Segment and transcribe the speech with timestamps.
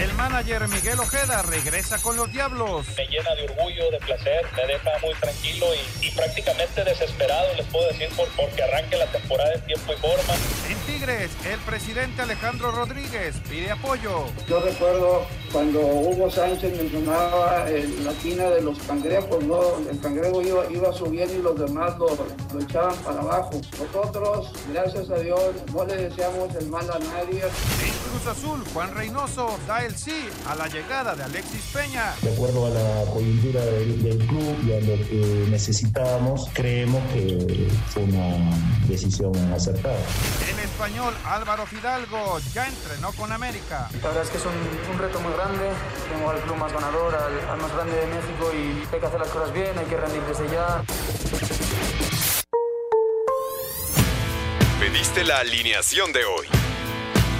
[0.00, 2.86] El manager Miguel Ojeda regresa con los Diablos.
[2.96, 7.66] me llena de orgullo, de placer, me deja muy tranquilo y, y prácticamente desesperado, les
[7.66, 10.34] puedo decir, por, porque arranque la temporada en tiempo y forma.
[10.68, 14.26] En Tigres, el presidente Alejandro Rodríguez pide apoyo.
[14.48, 19.78] Yo recuerdo cuando Hugo Sánchez mencionaba en la tina de los cangrejos, ¿no?
[19.88, 22.08] el cangrejo iba, iba subiendo y los demás lo,
[22.52, 23.60] lo echaban para abajo.
[23.78, 25.40] Nosotros, gracias a Dios,
[25.72, 27.42] no le deseamos el mal a nadie.
[27.44, 32.14] En Cruz Azul, Juan Reynoso da el sí a la llegada de Alexis Peña.
[32.22, 37.68] De acuerdo a la coyuntura del, del club y a lo que necesitábamos, creemos que
[37.92, 38.56] fue una
[38.88, 39.98] decisión acertada.
[40.50, 43.88] En español, Álvaro Fidalgo ya entrenó con América.
[44.02, 45.70] La verdad es que es un, un reto muy grande.
[46.10, 49.20] Tengo al club más ganador, al, al más grande de México y hay que hacer
[49.20, 50.82] las cosas bien, hay que rendir desde ya.
[54.80, 56.63] Pediste la alineación de hoy.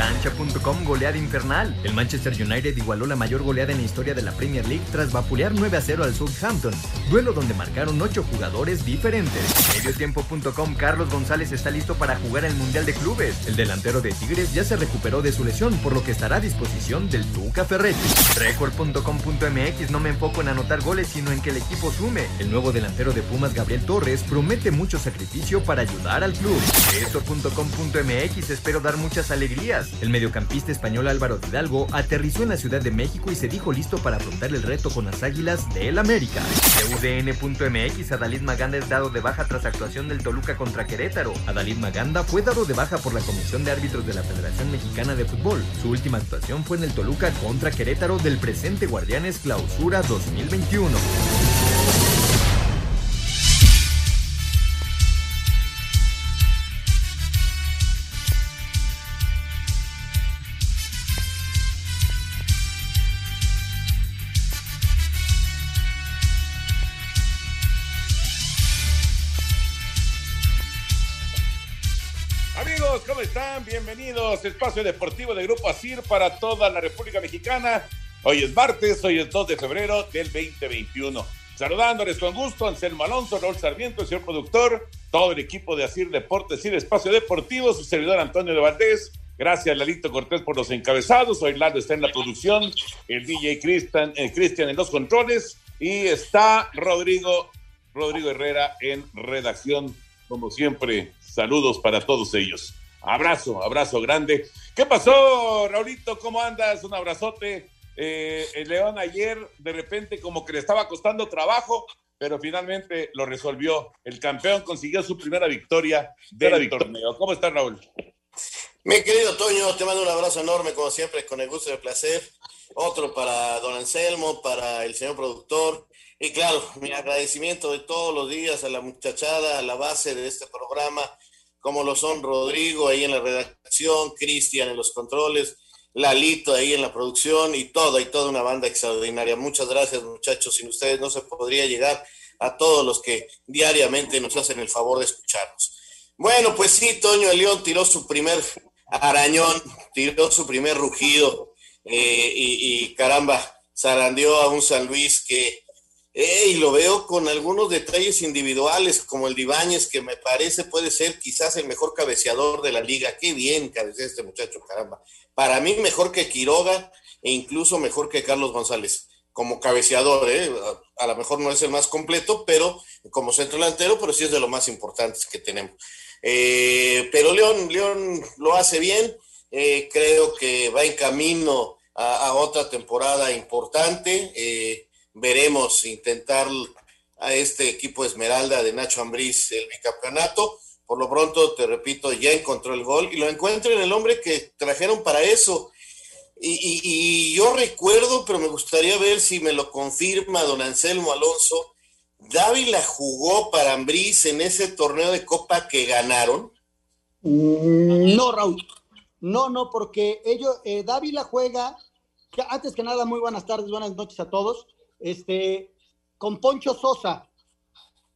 [0.00, 1.76] Cancha.com goleada infernal.
[1.84, 5.12] El Manchester United igualó la mayor goleada en la historia de la Premier League tras
[5.12, 6.72] vapulear 9 a 0 al Southampton,
[7.10, 9.42] duelo donde marcaron 8 jugadores diferentes.
[9.76, 13.46] Mediotiempo.com Carlos González está listo para jugar el Mundial de Clubes.
[13.46, 16.40] El delantero de Tigres ya se recuperó de su lesión, por lo que estará a
[16.40, 17.98] disposición del Tuca Ferretti.
[18.38, 22.26] Record.com.mx no me enfoco en anotar goles, sino en que el equipo sume.
[22.38, 26.58] El nuevo delantero de Pumas, Gabriel Torres, promete mucho sacrificio para ayudar al club.
[27.02, 29.89] Esto.com.mx espero dar muchas alegrías.
[30.00, 33.98] El mediocampista español Álvaro Hidalgo aterrizó en la Ciudad de México y se dijo listo
[33.98, 36.42] para afrontar el reto con las Águilas del América.
[36.96, 41.32] UDN.mx Adalid Maganda es dado de baja tras actuación del Toluca contra Querétaro.
[41.46, 45.14] Adalid Maganda fue dado de baja por la Comisión de Árbitros de la Federación Mexicana
[45.14, 45.62] de Fútbol.
[45.80, 50.90] Su última actuación fue en el Toluca contra Querétaro del presente Guardianes Clausura 2021.
[73.30, 73.64] Están?
[73.64, 74.44] Bienvenidos.
[74.44, 77.86] Espacio Deportivo de Grupo ASIR para toda la República Mexicana.
[78.24, 81.24] Hoy es martes, hoy es 2 de febrero del 2021.
[81.54, 86.10] Saludándoles con gusto, Anselmo Alonso, Raúl Sarmiento, el señor productor, todo el equipo de ASIR
[86.10, 89.12] Deportes y de Espacio Deportivo, su servidor Antonio de Valdés.
[89.38, 91.40] Gracias, Lalito Cortés, por los encabezados.
[91.40, 92.64] Hoy Lalo está en la producción,
[93.06, 97.48] el DJ eh, Cristian en los controles y está Rodrigo,
[97.94, 99.94] Rodrigo Herrera en redacción,
[100.26, 101.12] como siempre.
[101.20, 102.74] Saludos para todos ellos.
[103.02, 104.48] Abrazo, abrazo grande.
[104.74, 106.18] ¿Qué pasó, Raulito?
[106.18, 106.84] ¿Cómo andas?
[106.84, 107.70] Un abrazote.
[107.96, 111.86] Eh, el León ayer de repente como que le estaba costando trabajo,
[112.18, 113.92] pero finalmente lo resolvió.
[114.04, 117.16] El campeón consiguió su primera victoria del torneo.
[117.16, 117.80] ¿Cómo estás, Raúl?
[118.84, 121.78] Mi querido Toño, te mando un abrazo enorme, como siempre, con el gusto y el
[121.78, 122.22] placer.
[122.74, 125.88] Otro para don Anselmo, para el señor productor.
[126.18, 130.28] Y claro, mi agradecimiento de todos los días a la muchachada, a la base de
[130.28, 131.02] este programa,
[131.60, 135.56] como lo son Rodrigo ahí en la redacción, Cristian en los controles,
[135.92, 139.36] Lalito ahí en la producción y toda y toda una banda extraordinaria.
[139.36, 140.54] Muchas gracias, muchachos.
[140.54, 142.04] Sin ustedes no se podría llegar
[142.38, 145.76] a todos los que diariamente nos hacen el favor de escucharnos.
[146.16, 148.40] Bueno, pues sí, Toño León tiró su primer
[148.86, 149.62] arañón,
[149.94, 151.54] tiró su primer rugido
[151.84, 153.42] eh, y, y, caramba,
[153.76, 155.64] zarandeó a un San Luis que,
[156.12, 160.90] y lo veo con algunos detalles individuales, como el de Ibáñez, que me parece puede
[160.90, 163.16] ser quizás el mejor cabeceador de la liga.
[163.18, 165.02] Qué bien cabecea este muchacho, caramba.
[165.34, 166.92] Para mí mejor que Quiroga
[167.22, 169.06] e incluso mejor que Carlos González.
[169.32, 170.50] como cabeceador, ¿eh?
[170.98, 174.30] a, lo mejor no es el más completo, pero como centro delantero, pero sí es
[174.32, 175.72] de lo más importantes que tenemos.
[176.20, 179.16] Eh, pero León, León lo hace bien,
[179.52, 186.48] eh, creo que va en camino a, a otra temporada importante, eh, veremos intentar
[187.18, 192.32] a este equipo Esmeralda de Nacho Ambriz el bicampeonato, por lo pronto, te repito, ya
[192.32, 195.70] encontró el gol y lo encuentra en el hombre que trajeron para eso,
[196.42, 201.74] y, yo recuerdo, pero me gustaría ver si me lo confirma don Anselmo Alonso,
[202.18, 206.52] ¿Dávila jugó para Ambriz en ese torneo de Copa que ganaron?
[207.22, 208.66] No, Raúl.
[209.20, 211.76] No, no, porque ellos, eh, Dávila juega,
[212.48, 214.66] antes que nada, muy buenas tardes, buenas noches a todos,
[215.00, 215.74] este,
[216.18, 217.28] con Poncho Sosa.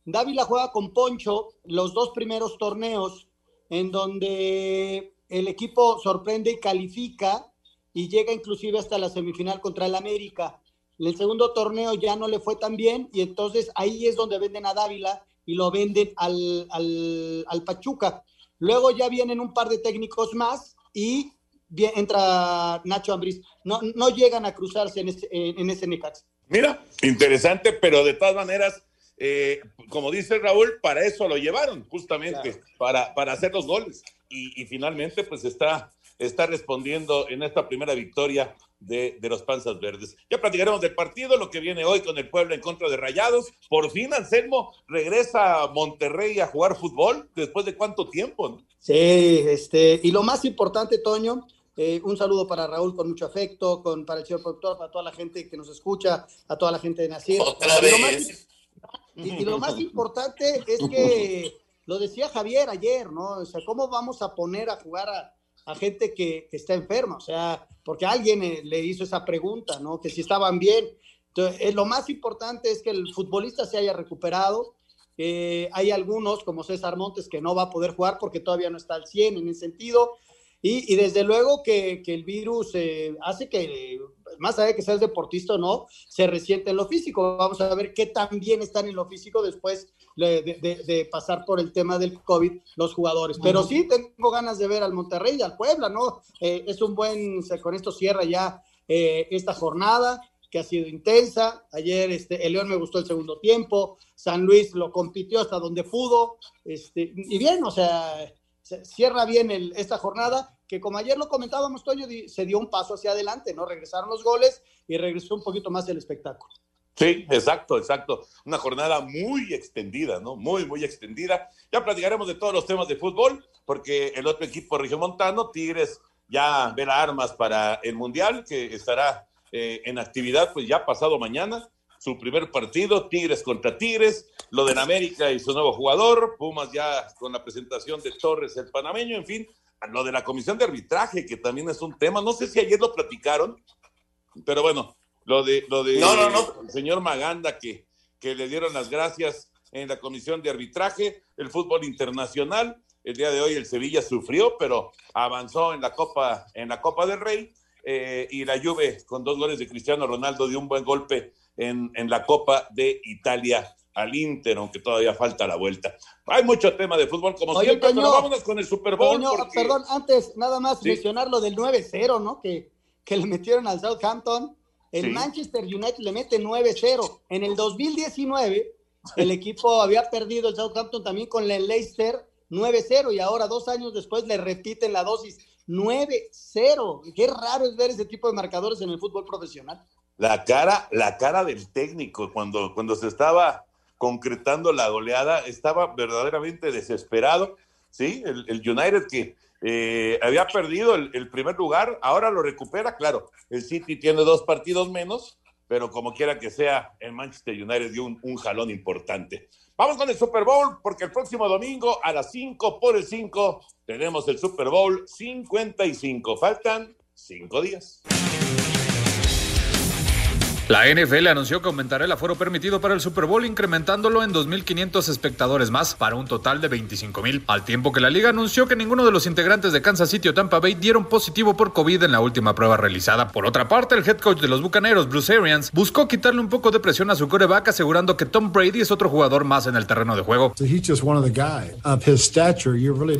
[0.04, 3.26] Dávila juega con Poncho los dos primeros torneos
[3.70, 7.50] en donde el equipo sorprende y califica
[7.92, 10.60] y llega inclusive hasta la semifinal contra el América.
[10.98, 14.38] En el segundo torneo ya no le fue tan bien y entonces ahí es donde
[14.38, 18.22] venden a Dávila y lo venden al, al, al Pachuca.
[18.58, 21.32] Luego ya vienen un par de técnicos más y
[21.76, 23.40] entra Nacho Ambriz.
[23.64, 26.24] No, no llegan a cruzarse en ese, en ese Necax.
[26.48, 28.82] Mira, interesante, pero de todas maneras,
[29.18, 32.60] eh, como dice Raúl, para eso lo llevaron, justamente, claro.
[32.78, 34.02] para, para hacer los goles.
[34.28, 39.80] Y, y finalmente, pues está está respondiendo en esta primera victoria de, de, los Panzas
[39.80, 40.16] Verdes.
[40.30, 43.52] Ya platicaremos del partido, lo que viene hoy con el pueblo en contra de Rayados.
[43.68, 48.50] Por fin, Anselmo regresa a Monterrey a jugar fútbol después de cuánto tiempo.
[48.50, 48.62] ¿no?
[48.78, 51.46] Sí, este, y lo más importante, Toño,
[51.76, 55.04] eh, un saludo para Raúl con mucho afecto, con, para el señor productor, para toda
[55.04, 57.40] la gente que nos escucha, a toda la gente de Nacir.
[57.40, 58.48] Otra vez.
[59.16, 61.56] Y lo, más, y, y lo más importante es que,
[61.86, 63.38] lo decía Javier ayer, ¿no?
[63.38, 65.34] O sea, ¿cómo vamos a poner a jugar a
[65.66, 69.80] a gente que, que, está enferma, o sea, porque alguien eh, le hizo esa pregunta,
[69.80, 70.00] ¿no?
[70.00, 70.86] Que si estaban bien.
[71.28, 74.74] Entonces, eh, lo más importante es que el futbolista se haya recuperado.
[75.16, 78.76] Eh, hay algunos, como César Montes, que no va a poder jugar porque todavía no
[78.76, 80.18] está al 100 en ese sentido.
[80.64, 84.00] Y, y desde luego que, que el virus eh, hace que,
[84.38, 87.36] más allá de que seas deportista o no, se resiente en lo físico.
[87.36, 91.44] Vamos a ver qué tan bien están en lo físico después de, de, de pasar
[91.44, 93.38] por el tema del COVID los jugadores.
[93.42, 96.22] Pero sí tengo ganas de ver al Monterrey y al Puebla, ¿no?
[96.40, 100.18] Eh, es un buen, con esto cierra ya eh, esta jornada
[100.50, 101.66] que ha sido intensa.
[101.72, 105.84] Ayer este, el León me gustó el segundo tiempo, San Luis lo compitió hasta donde
[105.84, 108.32] pudo, este, y bien, o sea,
[108.82, 112.94] cierra bien el, esta jornada, que como ayer lo comentábamos, Toño, se dio un paso
[112.94, 113.66] hacia adelante, ¿no?
[113.66, 116.52] Regresaron los goles y regresó un poquito más el espectáculo.
[116.96, 118.26] Sí, exacto, exacto.
[118.44, 120.36] Una jornada muy extendida, ¿no?
[120.36, 121.50] Muy, muy extendida.
[121.72, 126.72] Ya platicaremos de todos los temas de fútbol, porque el otro equipo regiomontano, Tigres, ya
[126.76, 131.68] verá armas para el Mundial, que estará eh, en actividad, pues ya pasado mañana.
[131.98, 137.08] Su primer partido, Tigres contra Tigres, lo de América y su nuevo jugador, Pumas ya
[137.18, 139.48] con la presentación de Torres, el panameño, en fin,
[139.86, 142.78] lo de la comisión de arbitraje, que también es un tema, no sé si ayer
[142.80, 143.62] lo platicaron,
[144.44, 146.62] pero bueno, lo de, lo de no, no, no.
[146.62, 147.86] el señor Maganda que,
[148.20, 153.30] que le dieron las gracias en la comisión de arbitraje, el fútbol internacional, el día
[153.30, 157.52] de hoy el Sevilla sufrió, pero avanzó en la Copa, en la Copa del Rey,
[157.84, 161.90] eh, y la Juve con dos goles de Cristiano Ronaldo dio un buen golpe en,
[161.94, 165.94] en la Copa de Italia al Inter, aunque todavía falta la vuelta.
[166.26, 169.16] Hay mucho tema de fútbol, como Oye, siempre, Toño, pero vámonos con el Super Bowl.
[169.16, 169.60] Toño, porque...
[169.60, 170.88] Perdón, antes nada más ¿Sí?
[170.88, 172.40] mencionar lo del 9-0, ¿no?
[172.40, 172.70] Que,
[173.04, 174.56] que le metieron al Southampton.
[174.90, 175.10] El Sí.
[175.10, 177.20] Manchester United le mete 9-0.
[177.28, 178.74] En el 2019,
[179.16, 183.92] el equipo había perdido el Southampton también con el Leicester 9-0 y ahora dos años
[183.92, 187.12] después le repiten la dosis 9-0.
[187.14, 189.84] Qué raro es ver ese tipo de marcadores en el fútbol profesional.
[190.16, 193.64] La cara, la cara del técnico cuando, cuando se estaba
[193.98, 197.56] concretando la goleada, estaba verdaderamente desesperado,
[197.90, 198.22] ¿sí?
[198.26, 199.36] El, el United que
[199.66, 204.90] eh, había perdido el, primer lugar, ahora lo recupera, claro, el City tiene dos partidos
[204.90, 209.48] menos, pero como quiera que sea, el Manchester United dio un, un jalón importante.
[209.76, 213.60] Vamos con el Super Bowl, porque el próximo domingo a las 5 por el 5
[213.86, 216.36] tenemos el Super Bowl 55.
[216.36, 218.02] Faltan 5 días.
[220.66, 225.10] La NFL anunció que aumentará el aforo permitido para el Super Bowl, incrementándolo en 2.500
[225.10, 229.04] espectadores más para un total de 25.000, al tiempo que la liga anunció que ninguno
[229.04, 232.20] de los integrantes de Kansas City o Tampa Bay dieron positivo por COVID en la
[232.20, 233.28] última prueba realizada.
[233.28, 236.70] Por otra parte, el head coach de los Bucaneros, Bruce Arians, buscó quitarle un poco
[236.70, 239.86] de presión a su coreback, asegurando que Tom Brady es otro jugador más en el
[239.86, 240.54] terreno de juego.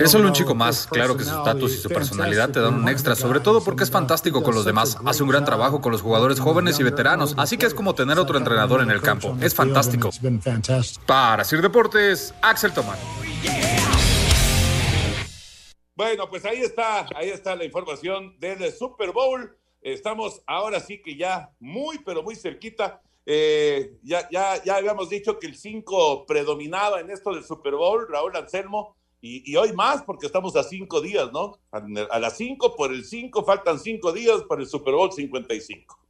[0.01, 2.89] Es solo un chico más, claro que su estatus y su personalidad te dan un
[2.89, 6.01] extra, sobre todo porque es fantástico con los demás, hace un gran trabajo con los
[6.01, 9.37] jugadores jóvenes y veteranos, así que es como tener otro entrenador en el campo.
[9.41, 10.11] Es fantástico.
[11.07, 12.99] Para Sir Deportes, Axel Tomán.
[15.97, 19.57] Bueno, pues ahí está, ahí está la información del Super Bowl.
[19.81, 23.01] Estamos ahora sí que ya muy, pero muy cerquita.
[23.27, 28.07] Eh, ya, ya, ya habíamos dicho que el 5 predominaba en esto del Super Bowl,
[28.09, 31.59] Raúl Anselmo, y, y hoy más porque estamos a cinco días, ¿no?
[31.71, 36.04] A, a las 5 por el 5, faltan cinco días para el Super Bowl 55.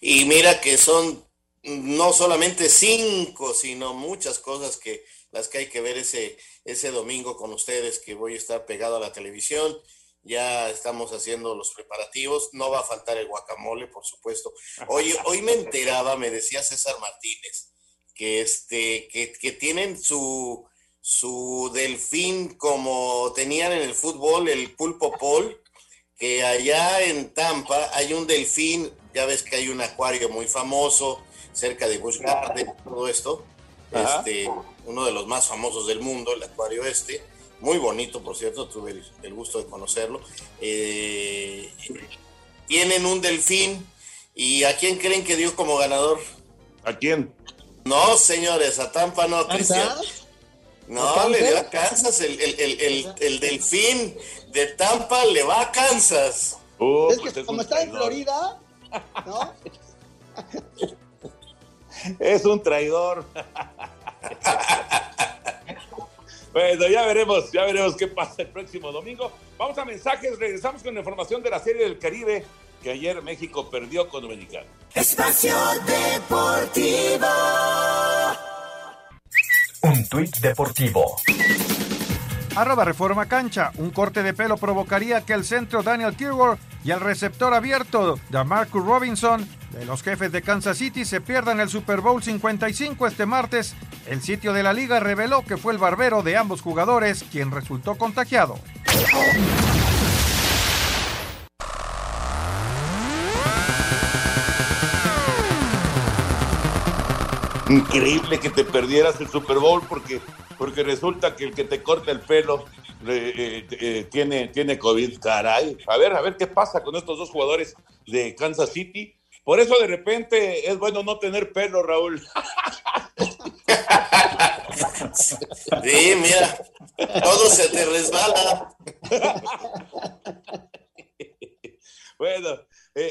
[0.00, 1.24] Y mira que son
[1.62, 7.36] no solamente cinco, sino muchas cosas que las que hay que ver ese, ese domingo
[7.36, 9.78] con ustedes, que voy a estar pegado a la televisión.
[10.22, 12.50] Ya estamos haciendo los preparativos.
[12.52, 14.52] No va a faltar el guacamole, por supuesto.
[14.88, 17.72] Hoy, hoy me enteraba, me decía César Martínez,
[18.14, 20.66] que, este, que, que tienen su,
[21.00, 25.62] su delfín como tenían en el fútbol, el pulpo pol,
[26.18, 31.22] que allá en Tampa hay un delfín, ya ves que hay un acuario muy famoso
[31.52, 33.44] cerca de Busch Garden, todo esto,
[33.92, 34.50] este,
[34.84, 37.22] uno de los más famosos del mundo, el acuario este,
[37.60, 40.20] muy bonito, por cierto, tuve el, el gusto de conocerlo.
[40.60, 41.72] Eh,
[42.66, 43.86] tienen un delfín,
[44.34, 46.20] ¿y a quién creen que dio como ganador?
[46.84, 47.32] ¿A quién?
[47.84, 49.88] No, señores, a Tampa no, Cristian.
[50.88, 54.16] No, le dio a Kansas, el, el, el, el, el delfín
[54.52, 56.58] de Tampa le va a Kansas.
[56.78, 58.60] Uh, es que como está en Florida,
[59.26, 59.54] ¿no?
[62.18, 63.24] es un traidor.
[66.52, 69.32] bueno, ya veremos, ya veremos qué pasa el próximo domingo.
[69.56, 72.44] Vamos a mensajes, regresamos con la información de la Serie del Caribe
[72.82, 74.66] que ayer México perdió con Dominicana.
[74.94, 77.26] Espacio Deportivo.
[79.82, 81.16] Un tuit deportivo.
[82.56, 83.72] Arroba Reforma Cancha.
[83.76, 88.44] Un corte de pelo provocaría que el centro Daniel Kirward y el receptor abierto de
[88.44, 93.26] Marcus Robinson de los jefes de Kansas City se pierdan el Super Bowl 55 este
[93.26, 93.74] martes.
[94.06, 97.96] El sitio de la liga reveló que fue el barbero de ambos jugadores quien resultó
[97.96, 98.58] contagiado.
[107.68, 110.20] Increíble que te perdieras el Super Bowl porque,
[110.56, 112.64] porque resulta que el que te corta el pelo
[113.06, 115.18] eh, eh, eh, tiene, tiene COVID.
[115.20, 117.74] Caray, a ver, a ver qué pasa con estos dos jugadores
[118.06, 119.14] de Kansas City.
[119.44, 122.22] Por eso de repente es bueno no tener pelo, Raúl.
[125.82, 126.56] Sí, mira,
[127.20, 128.74] todo se te resbala.
[132.18, 132.48] Bueno,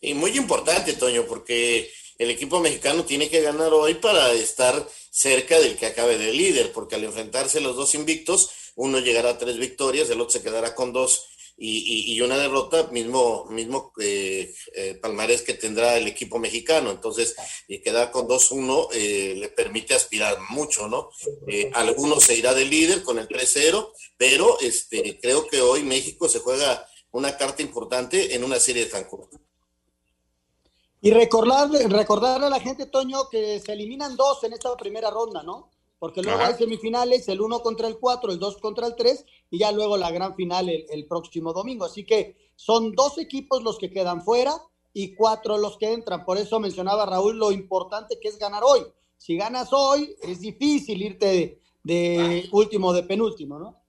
[0.00, 1.88] Y muy importante, Toño, porque
[2.22, 6.72] el equipo mexicano tiene que ganar hoy para estar cerca del que acabe de líder,
[6.72, 10.74] porque al enfrentarse los dos invictos, uno llegará a tres victorias, el otro se quedará
[10.74, 11.26] con dos
[11.64, 16.90] y, una derrota, mismo, mismo eh, eh, palmarés que tendrá el equipo mexicano.
[16.90, 17.36] Entonces,
[17.68, 21.10] y quedar con 2-1 eh, le permite aspirar mucho, ¿no?
[21.46, 26.28] Eh, algunos se irá de líder con el 3-0, pero este, creo que hoy México
[26.28, 29.28] se juega una carta importante en una serie de Cancún.
[31.02, 35.42] Y recordarle, recordarle a la gente, Toño, que se eliminan dos en esta primera ronda,
[35.42, 35.70] ¿no?
[36.02, 36.48] porque luego Ajá.
[36.48, 39.96] hay semifinales, el 1 contra el 4, el 2 contra el 3, y ya luego
[39.96, 41.84] la gran final el, el próximo domingo.
[41.84, 44.52] Así que son dos equipos los que quedan fuera
[44.92, 46.24] y cuatro los que entran.
[46.24, 48.80] Por eso mencionaba Raúl lo importante que es ganar hoy.
[49.16, 53.80] Si ganas hoy, es difícil irte de, de último, de penúltimo, ¿no?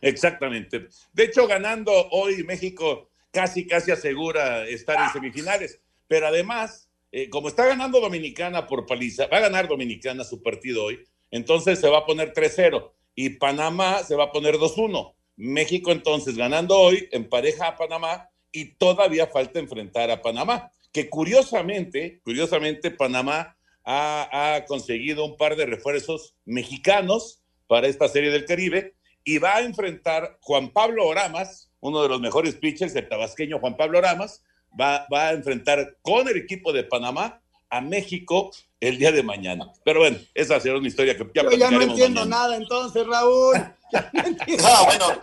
[0.00, 0.88] Exactamente.
[1.12, 5.78] De hecho, ganando hoy México casi, casi asegura estar en semifinales.
[6.10, 10.82] Pero además, eh, como está ganando Dominicana por paliza, va a ganar Dominicana su partido
[10.82, 10.98] hoy,
[11.30, 15.14] entonces se va a poner 3-0 y Panamá se va a poner 2-1.
[15.36, 22.20] México entonces ganando hoy empareja a Panamá y todavía falta enfrentar a Panamá, que curiosamente,
[22.24, 28.96] curiosamente Panamá ha, ha conseguido un par de refuerzos mexicanos para esta serie del Caribe
[29.22, 33.76] y va a enfrentar Juan Pablo Oramas, uno de los mejores pitchers, el tabasqueño Juan
[33.76, 34.42] Pablo Oramas,
[34.78, 39.72] va, va a enfrentar con el equipo de Panamá a México el día de mañana.
[39.84, 42.36] Pero bueno, esa será una historia que ya Yo ya no entiendo mañana.
[42.44, 43.56] nada entonces, Raúl.
[43.92, 45.20] No, bueno,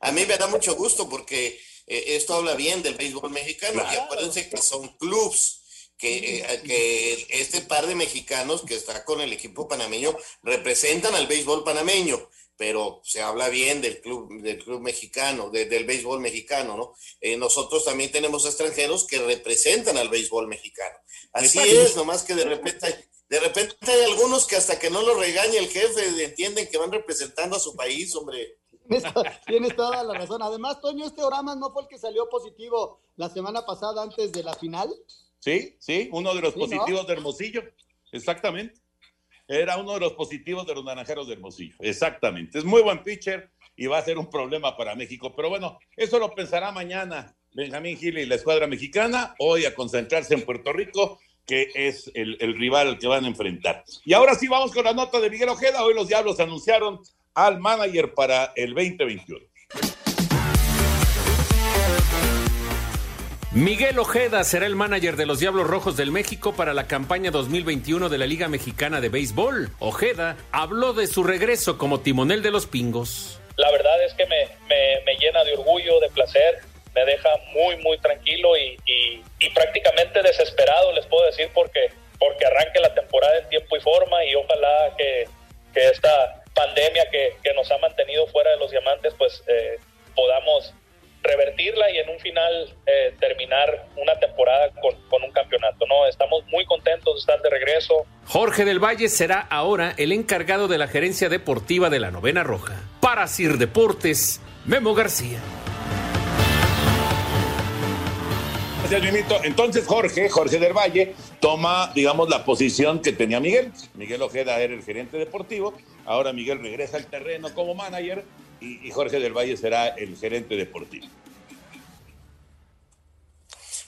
[0.00, 3.80] a mí me da mucho gusto porque eh, esto habla bien del béisbol mexicano.
[3.92, 9.20] Y acuérdense que son clubs, que, eh, que este par de mexicanos que está con
[9.20, 12.18] el equipo panameño representan al béisbol panameño,
[12.58, 16.94] pero se habla bien del club, del club mexicano, de- del béisbol mexicano, ¿no?
[17.20, 20.96] Eh, nosotros también tenemos extranjeros que representan al béisbol mexicano.
[21.32, 25.14] Así es, nomás que de repente, de repente hay algunos que hasta que no lo
[25.14, 28.58] regañe el jefe entienden que van representando a su país, hombre.
[28.88, 30.42] Tienes to- Tienes toda la razón.
[30.42, 34.42] Además, Toño, este Oramas no fue el que salió positivo la semana pasada antes de
[34.42, 34.88] la final.
[35.38, 36.66] Sí, sí, uno de los Sí, ¿no?
[36.66, 37.62] positivos de Hermosillo.
[38.10, 38.80] Exactamente.
[39.48, 41.74] Era uno de los positivos de los naranjeros de Hermosillo.
[41.80, 42.58] Exactamente.
[42.58, 45.34] Es muy buen pitcher y va a ser un problema para México.
[45.34, 49.34] Pero bueno, eso lo pensará mañana Benjamín Gil y la escuadra mexicana.
[49.38, 53.28] Hoy a concentrarse en Puerto Rico, que es el, el rival al que van a
[53.28, 53.84] enfrentar.
[54.04, 55.82] Y ahora sí vamos con la nota de Miguel Ojeda.
[55.82, 57.00] Hoy los Diablos anunciaron
[57.34, 59.38] al manager para el 2021.
[63.58, 68.08] Miguel Ojeda será el manager de los Diablos Rojos del México para la campaña 2021
[68.08, 69.70] de la Liga Mexicana de Béisbol.
[69.80, 73.40] Ojeda habló de su regreso como timonel de los Pingos.
[73.56, 76.60] La verdad es que me, me, me llena de orgullo, de placer,
[76.94, 81.90] me deja muy, muy tranquilo y, y, prácticamente desesperado, les puedo decir, porque,
[82.20, 85.26] porque arranque la temporada en tiempo y forma y ojalá que,
[85.74, 89.80] que esta pandemia que, que nos ha mantenido fuera de los diamantes, pues eh,
[90.14, 90.72] podamos
[91.22, 95.86] revertirla y en un final eh, terminar una temporada con, con un campeonato.
[95.86, 98.06] No, estamos muy contentos de estar de regreso.
[98.26, 102.74] Jorge del Valle será ahora el encargado de la gerencia deportiva de la Novena Roja.
[103.00, 105.40] Para Sir Deportes, Memo García.
[109.44, 113.70] Entonces Jorge, Jorge del Valle, toma, digamos, la posición que tenía Miguel.
[113.94, 115.74] Miguel Ojeda era el gerente deportivo,
[116.06, 118.24] ahora Miguel regresa al terreno como manager
[118.60, 121.06] y, y Jorge del Valle será el gerente deportivo.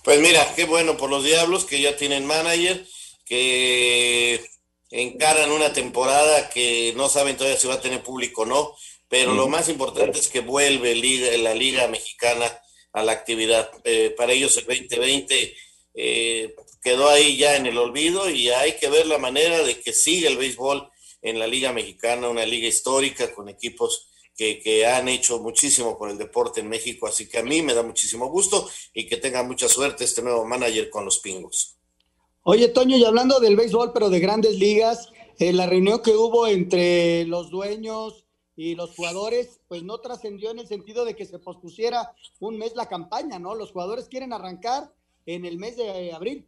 [0.02, 2.86] Pues mira, qué bueno por los Diablos que ya tienen manager,
[3.26, 4.42] que
[4.90, 8.74] encaran una temporada que no saben todavía si va a tener público o no,
[9.08, 12.46] pero lo más importante es que vuelve liga, la Liga Mexicana
[12.92, 13.70] a la actividad.
[13.84, 15.54] Eh, para ellos el 2020
[15.94, 19.92] eh, quedó ahí ya en el olvido y hay que ver la manera de que
[19.92, 20.88] siga el béisbol
[21.22, 26.10] en la Liga Mexicana, una liga histórica con equipos que, que, han hecho muchísimo por
[26.10, 29.42] el deporte en México, así que a mí me da muchísimo gusto y que tenga
[29.42, 31.76] mucha suerte este nuevo manager con los pingos.
[32.42, 36.46] Oye, Toño, y hablando del béisbol, pero de grandes ligas, eh, la reunión que hubo
[36.46, 38.24] entre los dueños
[38.56, 42.74] y los jugadores, pues no trascendió en el sentido de que se pospusiera un mes
[42.74, 43.54] la campaña, ¿no?
[43.54, 44.92] Los jugadores quieren arrancar
[45.26, 46.46] en el mes de abril.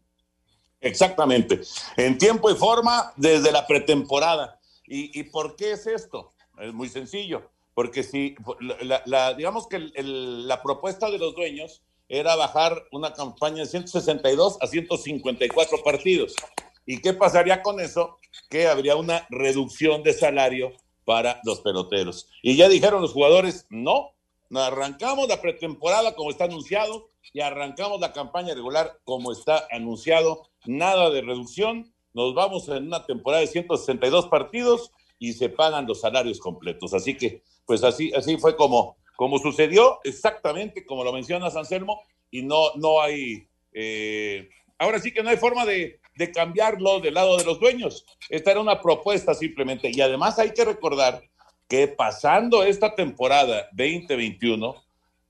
[0.81, 1.61] Exactamente,
[1.97, 4.61] en tiempo y forma desde la pretemporada.
[4.87, 6.33] ¿Y, y por qué es esto?
[6.59, 8.35] Es muy sencillo, porque si,
[8.83, 13.63] la, la, digamos que el, el, la propuesta de los dueños era bajar una campaña
[13.63, 16.35] de 162 a 154 partidos.
[16.85, 18.19] ¿Y qué pasaría con eso?
[18.51, 20.73] Que habría una reducción de salario
[21.05, 22.29] para los peloteros.
[22.43, 24.11] Y ya dijeron los jugadores, no,
[24.55, 30.49] arrancamos la pretemporada como está anunciado y arrancamos la campaña regular como está anunciado.
[30.67, 36.01] Nada de reducción, nos vamos en una temporada de 162 partidos y se pagan los
[36.01, 36.93] salarios completos.
[36.95, 42.43] Así que, pues así, así fue como, como sucedió, exactamente como lo menciona Anselmo, y
[42.43, 47.37] no, no hay, eh, ahora sí que no hay forma de, de cambiarlo del lado
[47.37, 48.05] de los dueños.
[48.29, 49.93] Esta era una propuesta simplemente.
[49.95, 51.23] Y además hay que recordar
[51.69, 54.75] que pasando esta temporada 2021,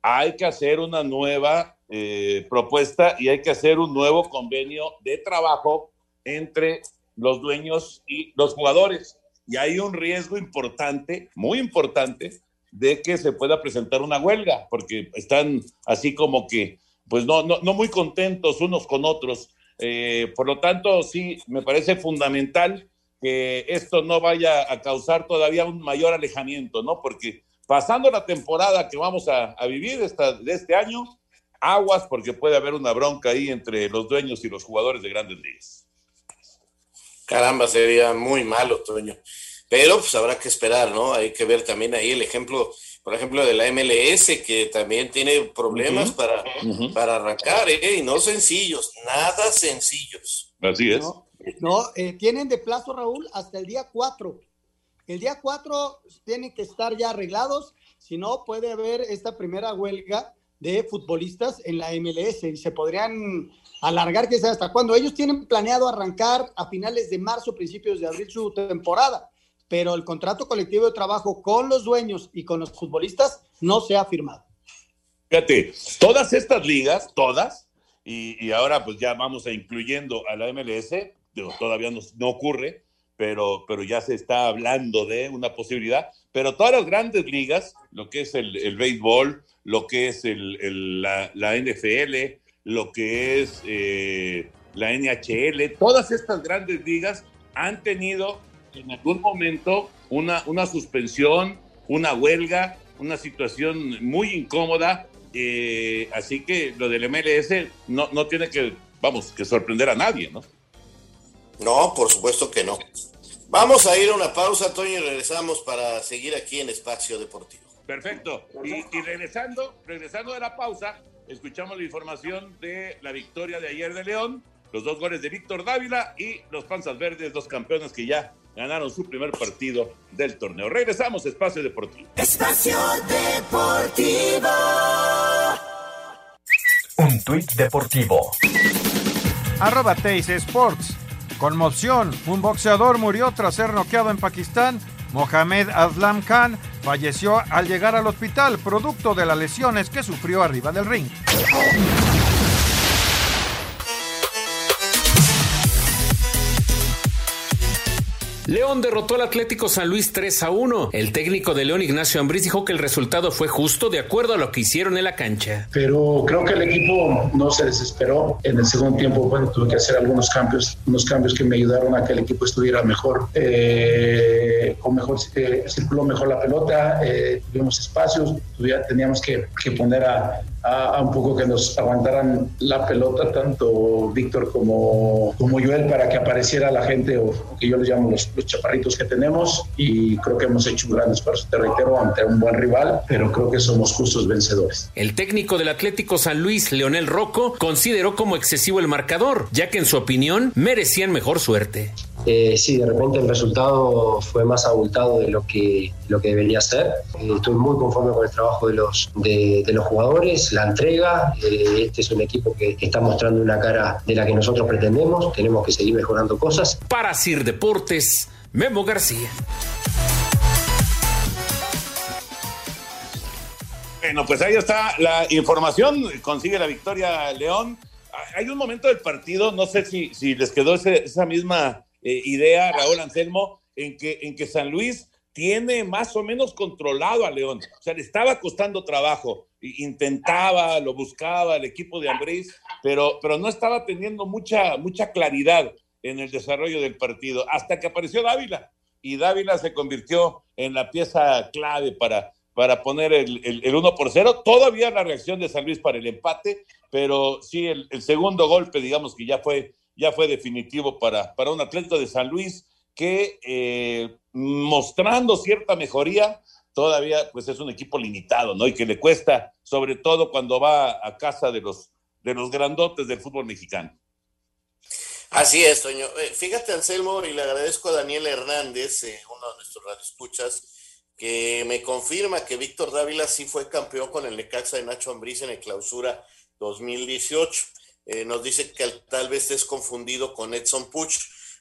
[0.01, 5.19] hay que hacer una nueva eh, propuesta y hay que hacer un nuevo convenio de
[5.19, 5.91] trabajo
[6.25, 6.81] entre
[7.15, 9.19] los dueños y los jugadores.
[9.53, 15.11] Y hay un riesgo importante, muy importante, de que se pueda presentar una huelga, porque
[15.15, 19.51] están así como que, pues no, no, no muy contentos unos con otros
[19.85, 22.88] eh, por lo tanto, sí, me parece fundamental
[23.21, 27.01] que esto no vaya a causar todavía un mayor alejamiento, ¿no?
[27.03, 31.05] Porque pasando la temporada que vamos a, a vivir esta, de este año,
[31.61, 35.38] aguas porque puede haber una bronca ahí entre los dueños y los jugadores de grandes
[35.38, 35.88] ligas.
[37.27, 39.17] Caramba, sería muy malo, Toño.
[39.73, 41.15] Pero pues habrá que esperar, ¿no?
[41.15, 45.45] Hay que ver también ahí el ejemplo, por ejemplo, de la MLS, que también tiene
[45.45, 46.17] problemas uh -huh.
[46.17, 46.93] para, uh -huh.
[46.93, 47.97] para arrancar, ¿eh?
[47.97, 50.55] Y no sencillos, nada sencillos.
[50.61, 51.01] Así es.
[51.01, 51.27] No,
[51.61, 54.39] no eh, tienen de plazo, Raúl, hasta el día 4.
[55.07, 60.35] El día 4 tienen que estar ya arreglados, si no puede haber esta primera huelga
[60.61, 65.89] de futbolistas en la MLS y se podrían alargar, que hasta cuando ellos tienen planeado
[65.89, 69.32] arrancar a finales de marzo, principios de abril su temporada
[69.73, 73.97] pero el contrato colectivo de trabajo con los dueños y con los futbolistas no se
[73.97, 74.45] ha firmado.
[75.31, 77.71] Fíjate, todas estas ligas, todas,
[78.05, 80.91] y, ahora pues ya vamos a incluyendo a la MLS,
[81.59, 82.85] todavía no, ocurre,
[83.17, 88.11] pero, pero ya se está hablando de una posibilidad, pero todas las grandes ligas, lo
[88.11, 92.15] que es el, béisbol, lo que es la, NFL,
[92.65, 98.39] lo que es eh, la NHL, todas estas grandes ligas han tenido
[98.75, 101.59] en algún momento una, una suspensión,
[101.89, 105.07] una huelga, una situación muy incómoda.
[105.35, 110.31] Eh, así que lo del MLS no, no tiene que, vamos, que sorprender a nadie,
[110.31, 110.43] ¿no?
[111.61, 112.79] No, por supuesto que no.
[113.49, 117.63] Vamos a ir a una pausa, Toño, y regresamos para seguir aquí en Espacio Deportivo.
[117.87, 118.47] Perfecto.
[118.65, 123.93] Y, y regresando, regresando de la pausa, escuchamos la información de la victoria de ayer
[123.93, 128.07] de León, los dos goles de Víctor Dávila y los Panzas Verdes, dos campeones que
[128.07, 130.69] ya ganaron su primer partido del torneo.
[130.69, 132.09] Regresamos, Espacio Deportivo.
[132.17, 132.77] Espacio
[133.09, 134.49] Deportivo.
[136.99, 138.31] Un tuit deportivo.
[139.61, 140.97] Arroba Teis Sports.
[141.38, 142.11] Conmoción.
[142.27, 144.79] Un boxeador murió tras ser noqueado en Pakistán.
[145.12, 150.73] Mohamed Aslam Khan falleció al llegar al hospital producto de las lesiones que sufrió arriba
[150.73, 151.07] del ring.
[158.47, 160.91] León derrotó al Atlético San Luis 3 a 1.
[160.93, 164.37] El técnico de León, Ignacio Ambriz, dijo que el resultado fue justo de acuerdo a
[164.37, 165.69] lo que hicieron en la cancha.
[165.73, 168.39] Pero creo que el equipo no se desesperó.
[168.43, 171.95] En el segundo tiempo, bueno, tuve que hacer algunos cambios, unos cambios que me ayudaron
[171.95, 177.41] a que el equipo estuviera mejor, eh, con mejor, eh, circuló mejor la pelota, eh,
[177.53, 178.35] tuvimos espacios,
[178.89, 184.51] teníamos que poner a, a, a, un poco que nos aguantaran la pelota, tanto Víctor
[184.53, 188.31] como, como Joel, para que apareciera la gente, o, o que yo les llamo los,
[188.37, 192.25] los, chaparritos que tenemos, y creo que hemos hecho un gran esfuerzo, te reitero, ante
[192.25, 194.90] un buen rival, pero creo que somos justos vencedores.
[194.94, 199.79] El técnico del Atlético San Luis, Leonel Rocco, consideró como excesivo el marcador, ya que
[199.79, 201.92] en su opinión merecían mejor suerte.
[202.25, 206.61] Eh, sí, de repente el resultado fue más abultado de lo que, lo que debería
[206.61, 206.93] ser.
[207.19, 211.35] Eh, estoy muy conforme con el trabajo de los, de, los jugadores, la entrega.
[211.43, 214.69] Eh, este es un equipo que, que, está mostrando una cara de la que nosotros
[214.69, 215.33] pretendemos.
[215.33, 216.79] Tenemos que seguir mejorando cosas.
[216.89, 219.29] Para Sir Deportes, Memo García.
[224.01, 226.05] Bueno, pues ahí está la información.
[226.21, 227.79] Consigue la victoria León.
[228.37, 232.73] Hay un momento del partido, no sé si, si les quedó esa misma eh, idea,
[232.73, 237.59] Raúl Anselmo, en que, en que San Luis tiene más o menos controlado a León.
[237.79, 239.47] O sea, le estaba costando trabajo.
[239.61, 245.73] Intentaba, lo buscaba el equipo de Ambriz, pero, pero no estaba teniendo mucha, mucha claridad
[246.03, 248.73] en el desarrollo del partido, hasta que apareció Dávila.
[249.01, 254.11] Y Dávila se convirtió en la pieza clave para, para poner el, el, 1 por
[254.11, 254.43] 0.
[254.45, 258.81] Todavía la reacción de San Luis para el empate, pero sí, el, el segundo golpe,
[258.81, 263.38] digamos que ya fue ya fue definitivo para, para un atleta de San Luis que
[263.45, 266.43] eh, mostrando cierta mejoría,
[266.75, 268.67] todavía pues es un equipo limitado, ¿no?
[268.67, 271.91] Y que le cuesta, sobre todo cuando va a casa de los,
[272.23, 273.97] de los grandotes del fútbol mexicano.
[275.31, 276.07] Así es, Toño.
[276.19, 280.69] Eh, fíjate, Anselmo, y le agradezco a Daniel Hernández, eh, uno de nuestros radioescuchas,
[281.17, 285.43] que me confirma que Víctor Dávila sí fue campeón con el Necaxa de Nacho Ambriz
[285.43, 286.27] en el clausura
[286.59, 287.82] 2018.
[288.07, 291.15] Eh, nos dice que tal vez es confundido con Edson Puch,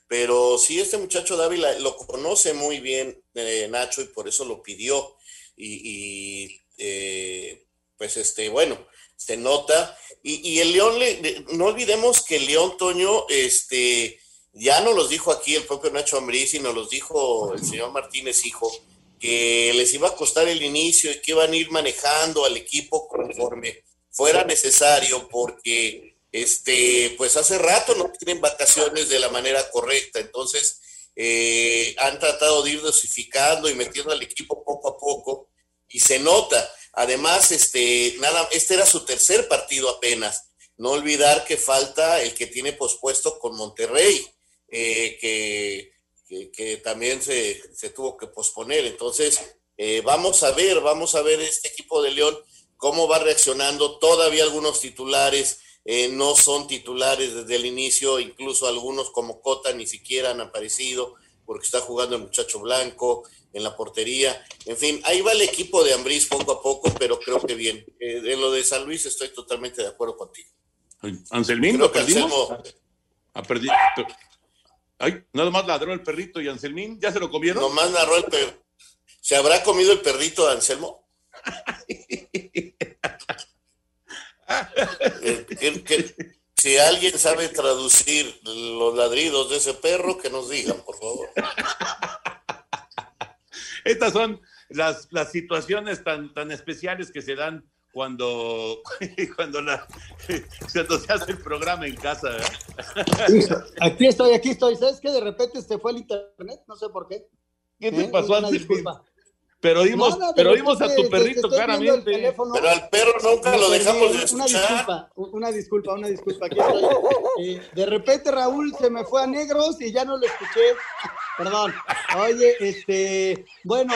[0.08, 4.62] pero sí, este muchacho Dávila lo conoce muy bien eh, Nacho y por eso lo
[4.62, 5.15] pidió.
[5.56, 7.65] Y, eh,
[7.97, 9.97] pues este, bueno, se nota.
[10.23, 14.19] Y, el León, le, no olvidemos que el León Toño, este,
[14.54, 17.91] ya nos los dijo aquí el propio Nacho Ambriz y nos los dijo el señor
[17.91, 18.71] Martínez, hijo,
[19.19, 23.08] que les iba a costar el inicio y que iban a ir manejando al equipo
[23.08, 30.20] conforme fuera necesario, porque este, pues hace rato no tienen vacaciones de la manera correcta,
[30.20, 30.80] entonces
[31.15, 35.50] eh, han tratado de ir dosificando y metiendo al equipo poco a poco
[35.89, 36.74] y se nota.
[36.94, 40.50] Además, este, nada, este era su tercer partido apenas.
[40.78, 44.26] No olvidar que falta el que tiene pospuesto con Monterrey,
[44.70, 45.91] eh, que,
[46.52, 48.86] que, también se, se, tuvo que posponer.
[48.86, 49.39] Entonces,
[49.78, 52.38] eh, vamos a ver, vamos a ver este equipo de León
[52.78, 54.00] cómo va reaccionando.
[54.00, 59.88] Todavía algunos titulares eh, no son titulares desde el inicio, incluso algunos como Cota ni
[59.88, 61.15] siquiera han aparecido
[61.46, 64.46] porque está jugando el muchacho blanco en la portería.
[64.65, 67.84] En fin, ahí va el equipo de Ambriz poco a poco, pero creo que bien.
[68.00, 70.50] Eh, en lo de San Luis estoy totalmente de acuerdo contigo.
[71.32, 72.50] Anselmín, ¿lo perdimos?
[73.48, 73.74] Perdido.
[75.00, 77.63] Ay, nada más ladró el perrito y Anselmín, ¿ya se lo comieron?
[77.63, 78.63] Nomás ladró el perrito.
[79.20, 81.08] ¿Se habrá comido el perrito de Anselmo?
[86.55, 91.29] si alguien sabe traducir los ladridos de ese perro, que nos digan, por favor.
[93.83, 98.81] Estas son las, las situaciones tan, tan especiales que se dan cuando,
[99.35, 99.87] cuando, la,
[100.73, 102.29] cuando se hace el programa en casa.
[103.81, 104.75] Aquí estoy, aquí estoy.
[104.75, 107.27] ¿Sabes que De repente se fue el internet, no sé por qué.
[107.79, 108.09] ¿Qué te ¿Eh?
[108.09, 108.37] pasó?
[108.37, 109.03] Una disculpa.
[109.62, 112.34] Pero dimos, pero dimos a tu perrito claramente.
[112.36, 115.12] Pero al perro nunca lo dejamos de escuchar.
[115.15, 116.47] Una disculpa, una disculpa, una disculpa.
[117.39, 120.76] Eh, de repente Raúl se me fue a negros y ya no lo escuché.
[121.38, 121.74] Perdón.
[122.17, 123.93] Oye, este, bueno,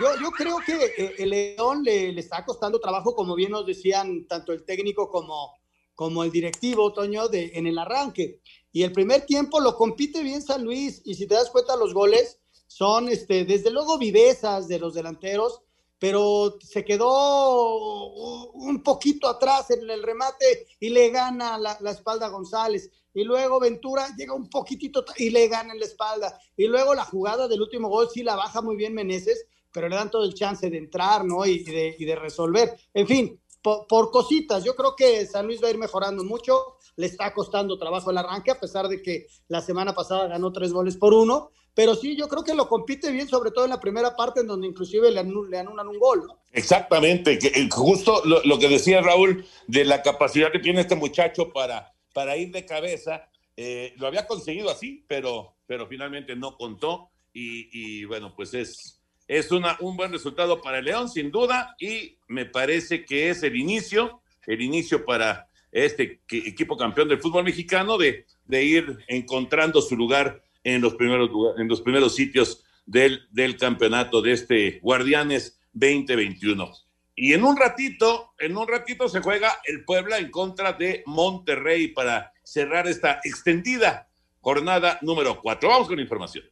[0.00, 3.66] yo, yo creo que eh, el León le, le, está costando trabajo, como bien nos
[3.66, 5.58] decían tanto el técnico como,
[5.94, 8.40] como el directivo, Toño, de, en el arranque.
[8.72, 11.02] Y el primer tiempo lo compite bien San Luis.
[11.04, 12.40] Y si te das cuenta, los goles
[12.74, 15.60] son este, desde luego vivezas de los delanteros,
[15.96, 22.30] pero se quedó un poquito atrás en el remate y le gana la, espalda a
[22.30, 22.90] González.
[23.14, 26.36] Y luego Ventura llega un poquitito y le gana en la espalda.
[26.56, 29.94] Y luego la jugada del último gol sí la baja muy bien Meneses, pero le
[29.94, 31.46] dan todo el chance de entrar, ¿no?
[31.46, 32.76] Y de, y de resolver.
[32.92, 36.74] En fin, por, por, cositas, yo creo que San Luis va a ir mejorando mucho.
[36.96, 40.72] Le está costando trabajo el arranque, a pesar de que la semana pasada ganó tres
[40.72, 43.80] goles por uno pero sí, yo creo que lo compite bien, sobre todo en la
[43.80, 46.24] primera parte, en donde inclusive le, anulan un gol.
[46.26, 46.38] ¿no?
[46.52, 51.52] Exactamente, que, eh, justo lo, que decía Raúl, de la capacidad que tiene este muchacho
[51.52, 57.10] para, para ir de cabeza, eh, lo había conseguido así, pero, pero finalmente no contó
[57.36, 62.18] y, bueno, pues es, es una, un buen resultado para el León, sin duda, y
[62.28, 67.98] me parece que es el inicio, el inicio para este equipo campeón del fútbol mexicano
[67.98, 73.56] de, de ir encontrando su lugar en los primeros, en los primeros sitios del, del
[73.56, 76.72] campeonato de este Guardianes 2021.
[77.16, 81.88] Y en un ratito, en un ratito se juega el Puebla en contra de Monterrey
[81.88, 84.08] para cerrar esta extendida
[84.40, 85.68] jornada número 4.
[85.68, 86.44] Vamos con información.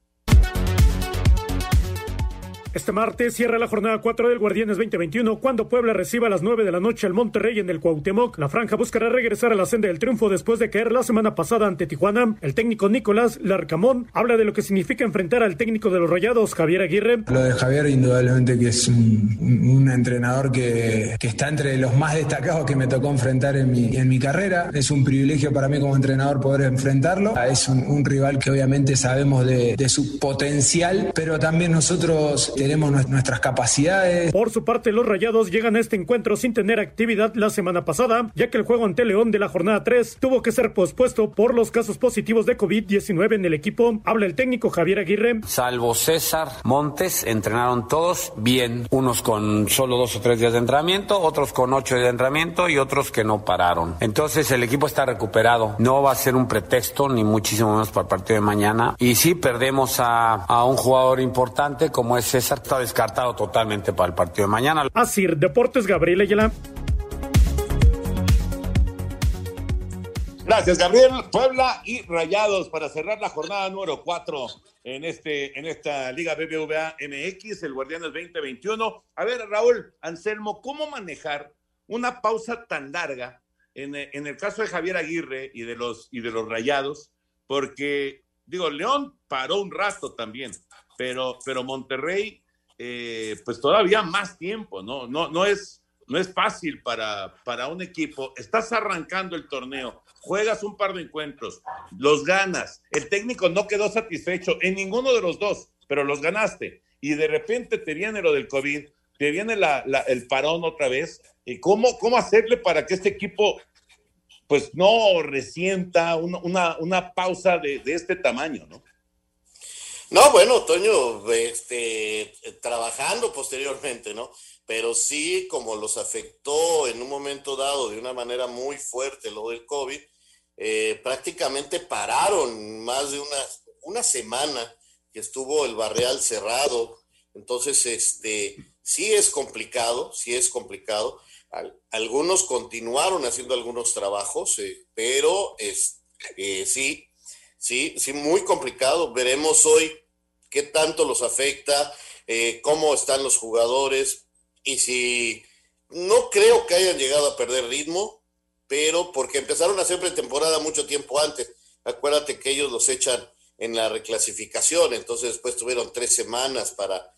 [2.74, 6.64] Este martes cierra la jornada 4 del Guardianes 2021 cuando Puebla reciba a las 9
[6.64, 8.38] de la noche al Monterrey en el Cuauhtémoc.
[8.38, 11.66] La franja buscará regresar a la senda del triunfo después de caer la semana pasada
[11.66, 12.34] ante Tijuana.
[12.40, 16.54] El técnico Nicolás Larcamón habla de lo que significa enfrentar al técnico de los Rayados,
[16.54, 17.18] Javier Aguirre.
[17.28, 22.74] Lo de Javier indudablemente que es un, entrenador que, está entre los más destacados que
[22.74, 24.70] me tocó enfrentar en mi, carrera.
[24.72, 27.34] Es un privilegio para mí como entrenador poder enfrentarlo.
[27.36, 34.30] Es un, rival que obviamente sabemos de su potencial, pero también nosotros tenemos nuestras capacidades.
[34.30, 38.30] Por su parte, los Rayados llegan a este encuentro sin tener actividad la semana pasada,
[38.36, 41.54] ya que el juego ante León de la jornada 3 tuvo que ser pospuesto por
[41.54, 44.00] los casos positivos de COVID-19 en el equipo.
[44.04, 45.40] Habla el técnico Javier Aguirre.
[45.44, 51.20] Salvo César Montes, entrenaron todos bien, unos con solo dos o tres días de entrenamiento,
[51.20, 53.96] otros con ocho días de entrenamiento y otros que no pararon.
[53.98, 55.74] Entonces el equipo está recuperado.
[55.78, 58.94] No va a ser un pretexto, ni muchísimo menos para el partido de mañana.
[59.00, 64.08] Y sí, perdemos a, a un jugador importante como es César está descartado totalmente para
[64.08, 64.88] el partido de mañana.
[64.94, 66.52] Así, Deportes Gabriel Ayala.
[70.44, 71.12] Gracias, Gabriel.
[71.30, 74.46] Puebla y Rayados para cerrar la jornada número 4
[74.84, 79.04] en, este, en esta Liga BBVA MX, el Guardianes 2021.
[79.14, 81.54] A ver, Raúl, Anselmo, ¿cómo manejar
[81.86, 83.40] una pausa tan larga
[83.74, 87.12] en, en el caso de Javier Aguirre y de los, y de los Rayados?
[87.46, 90.50] Porque, digo, León paró un rato también,
[90.98, 92.41] pero, pero Monterrey
[92.84, 95.06] eh, pues todavía más tiempo, ¿no?
[95.06, 98.32] No, no, es, no es fácil para, para un equipo.
[98.36, 101.62] Estás arrancando el torneo, juegas un par de encuentros,
[101.96, 102.82] los ganas.
[102.90, 106.82] El técnico no quedó satisfecho en ninguno de los dos, pero los ganaste.
[107.00, 110.88] Y de repente te viene lo del COVID, te viene la, la, el parón otra
[110.88, 111.22] vez.
[111.44, 113.60] ¿Y cómo, cómo hacerle para que este equipo
[114.48, 118.82] pues no resienta una, una, una pausa de, de este tamaño, ¿no?
[120.12, 124.30] No, bueno, Toño, este, trabajando posteriormente, ¿no?
[124.66, 129.48] Pero sí, como los afectó en un momento dado de una manera muy fuerte lo
[129.48, 129.98] del COVID,
[130.58, 133.36] eh, prácticamente pararon más de una,
[133.84, 134.76] una semana
[135.10, 137.00] que estuvo el barrial cerrado.
[137.32, 141.22] Entonces, este, sí es complicado, sí es complicado.
[141.50, 146.02] Al, algunos continuaron haciendo algunos trabajos, eh, pero es,
[146.36, 147.08] eh, sí,
[147.56, 149.14] sí, sí, muy complicado.
[149.14, 150.01] Veremos hoy
[150.52, 151.92] qué tanto los afecta,
[152.26, 154.26] eh, cómo están los jugadores
[154.62, 155.42] y si
[155.88, 158.22] no creo que hayan llegado a perder ritmo,
[158.68, 161.50] pero porque empezaron a hacer pretemporada mucho tiempo antes.
[161.84, 167.14] Acuérdate que ellos los echan en la reclasificación, entonces después tuvieron tres semanas para,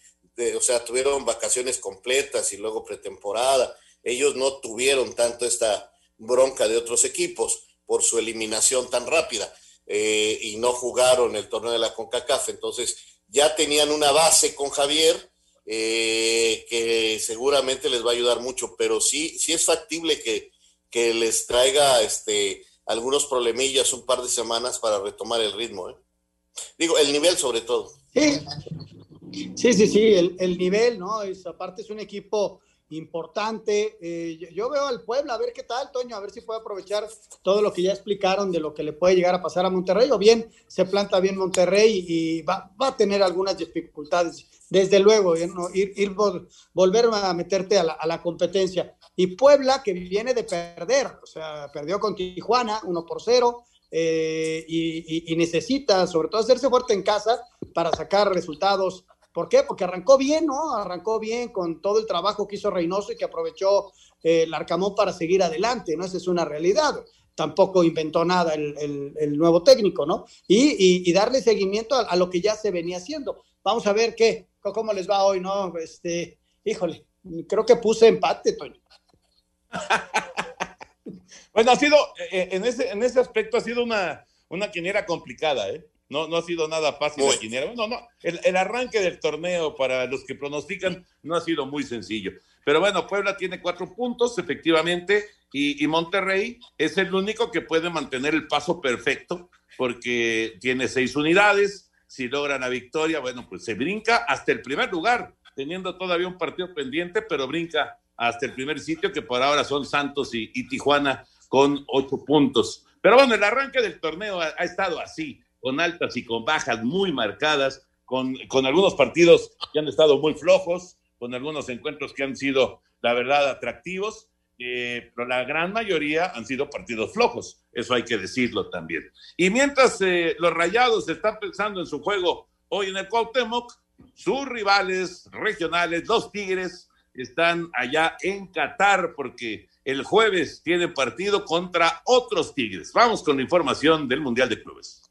[0.57, 3.77] o sea, tuvieron vacaciones completas y luego pretemporada.
[4.03, 9.53] Ellos no tuvieron tanto esta bronca de otros equipos por su eliminación tan rápida
[9.87, 12.49] eh, y no jugaron el torneo de la CONCACAF.
[12.49, 12.97] Entonces,
[13.35, 15.29] ya tenían una base con Javier
[15.67, 20.53] eh, que seguramente les va a ayudar mucho, pero sí, sí es factible que,
[20.89, 25.91] que les traiga este, algunos problemillas un par de semanas para retomar el ritmo.
[25.91, 25.97] ¿eh?
[26.79, 27.91] Digo, el nivel sobre todo.
[28.15, 28.41] Sí,
[29.57, 31.23] sí, sí, sí el, el nivel, ¿no?
[31.23, 32.61] Es, aparte es un equipo
[32.97, 33.97] importante.
[34.01, 37.07] Eh, yo, veo al Puebla, a ver qué tal, Toño, a ver si puede aprovechar
[37.43, 40.11] todo lo que ya explicaron de lo que le puede llegar a pasar a Monterrey,
[40.11, 45.35] o bien se planta bien Monterrey y va, va a tener algunas dificultades, desde luego,
[45.37, 45.69] ¿no?
[45.73, 48.97] ir, ir vol, volver a meterte a la, a la, competencia.
[49.17, 53.65] Y Puebla, que viene de perder, o sea, perdió con Tijuana 1 por 0.
[53.97, 57.41] Eh, y, y, y necesita, sobre todo, hacerse fuerte en casa
[57.73, 59.65] para sacar resultados ¿Por qué?
[59.65, 60.77] Porque arrancó bien, ¿no?
[60.77, 63.93] Arrancó bien con todo el trabajo que hizo Reynoso y que aprovechó
[64.23, 66.05] eh, el Arcamón para seguir adelante, ¿no?
[66.05, 67.05] Esa es una realidad.
[67.35, 70.25] Tampoco inventó nada el, el, nuevo técnico, ¿no?
[70.47, 73.43] Y, y, darle seguimiento a, a, lo que ya se venía haciendo.
[73.65, 75.77] Vamos a ver qué, cómo les va hoy, ¿no?
[75.79, 77.05] Este, híjole,
[77.49, 78.81] creo que puse empate, Toño.
[81.53, 81.97] bueno, ha sido,
[82.31, 85.85] eh, en ese, en ese aspecto ha sido una, una quiniera complicada, ¿eh?
[86.09, 87.73] No, no ha sido nada fácil la quiniela.
[87.75, 91.83] No, no, el, el, arranque del torneo para los que pronostican no ha sido muy
[91.83, 92.33] sencillo.
[92.65, 97.91] Pero bueno, Puebla tiene cuatro puntos, efectivamente, y, y, Monterrey es el único que puede
[97.91, 101.91] mantener el paso perfecto porque tiene seis unidades.
[102.07, 106.39] Si logran la victoria, bueno, pues se brinca hasta el primer lugar, teniendo todavía un
[106.39, 110.69] partido pendiente, pero brinca hasta el primer sitio, que por ahora son Santos y, y
[110.69, 112.85] Tijuana con ocho puntos.
[113.01, 116.85] Pero bueno, el arranque del torneo ha, ha estado así con altas y con bajas
[116.85, 122.23] muy marcadas, con, con, algunos partidos que han estado muy flojos, con algunos encuentros que
[122.23, 124.29] han sido, la verdad, atractivos.
[124.59, 129.11] eh, pero la gran mayoría han sido partidos flojos, eso hay que decirlo también.
[129.39, 133.73] Y mientras eh, los Rayados están pensando en su juego hoy en el Cuauhtémoc,
[134.15, 142.03] sus rivales regionales, los Tigres, están allá en Qatar porque el jueves tiene partido contra
[142.05, 142.93] otros Tigres.
[142.93, 145.04] Vamos con la información del Mundial de Clubes.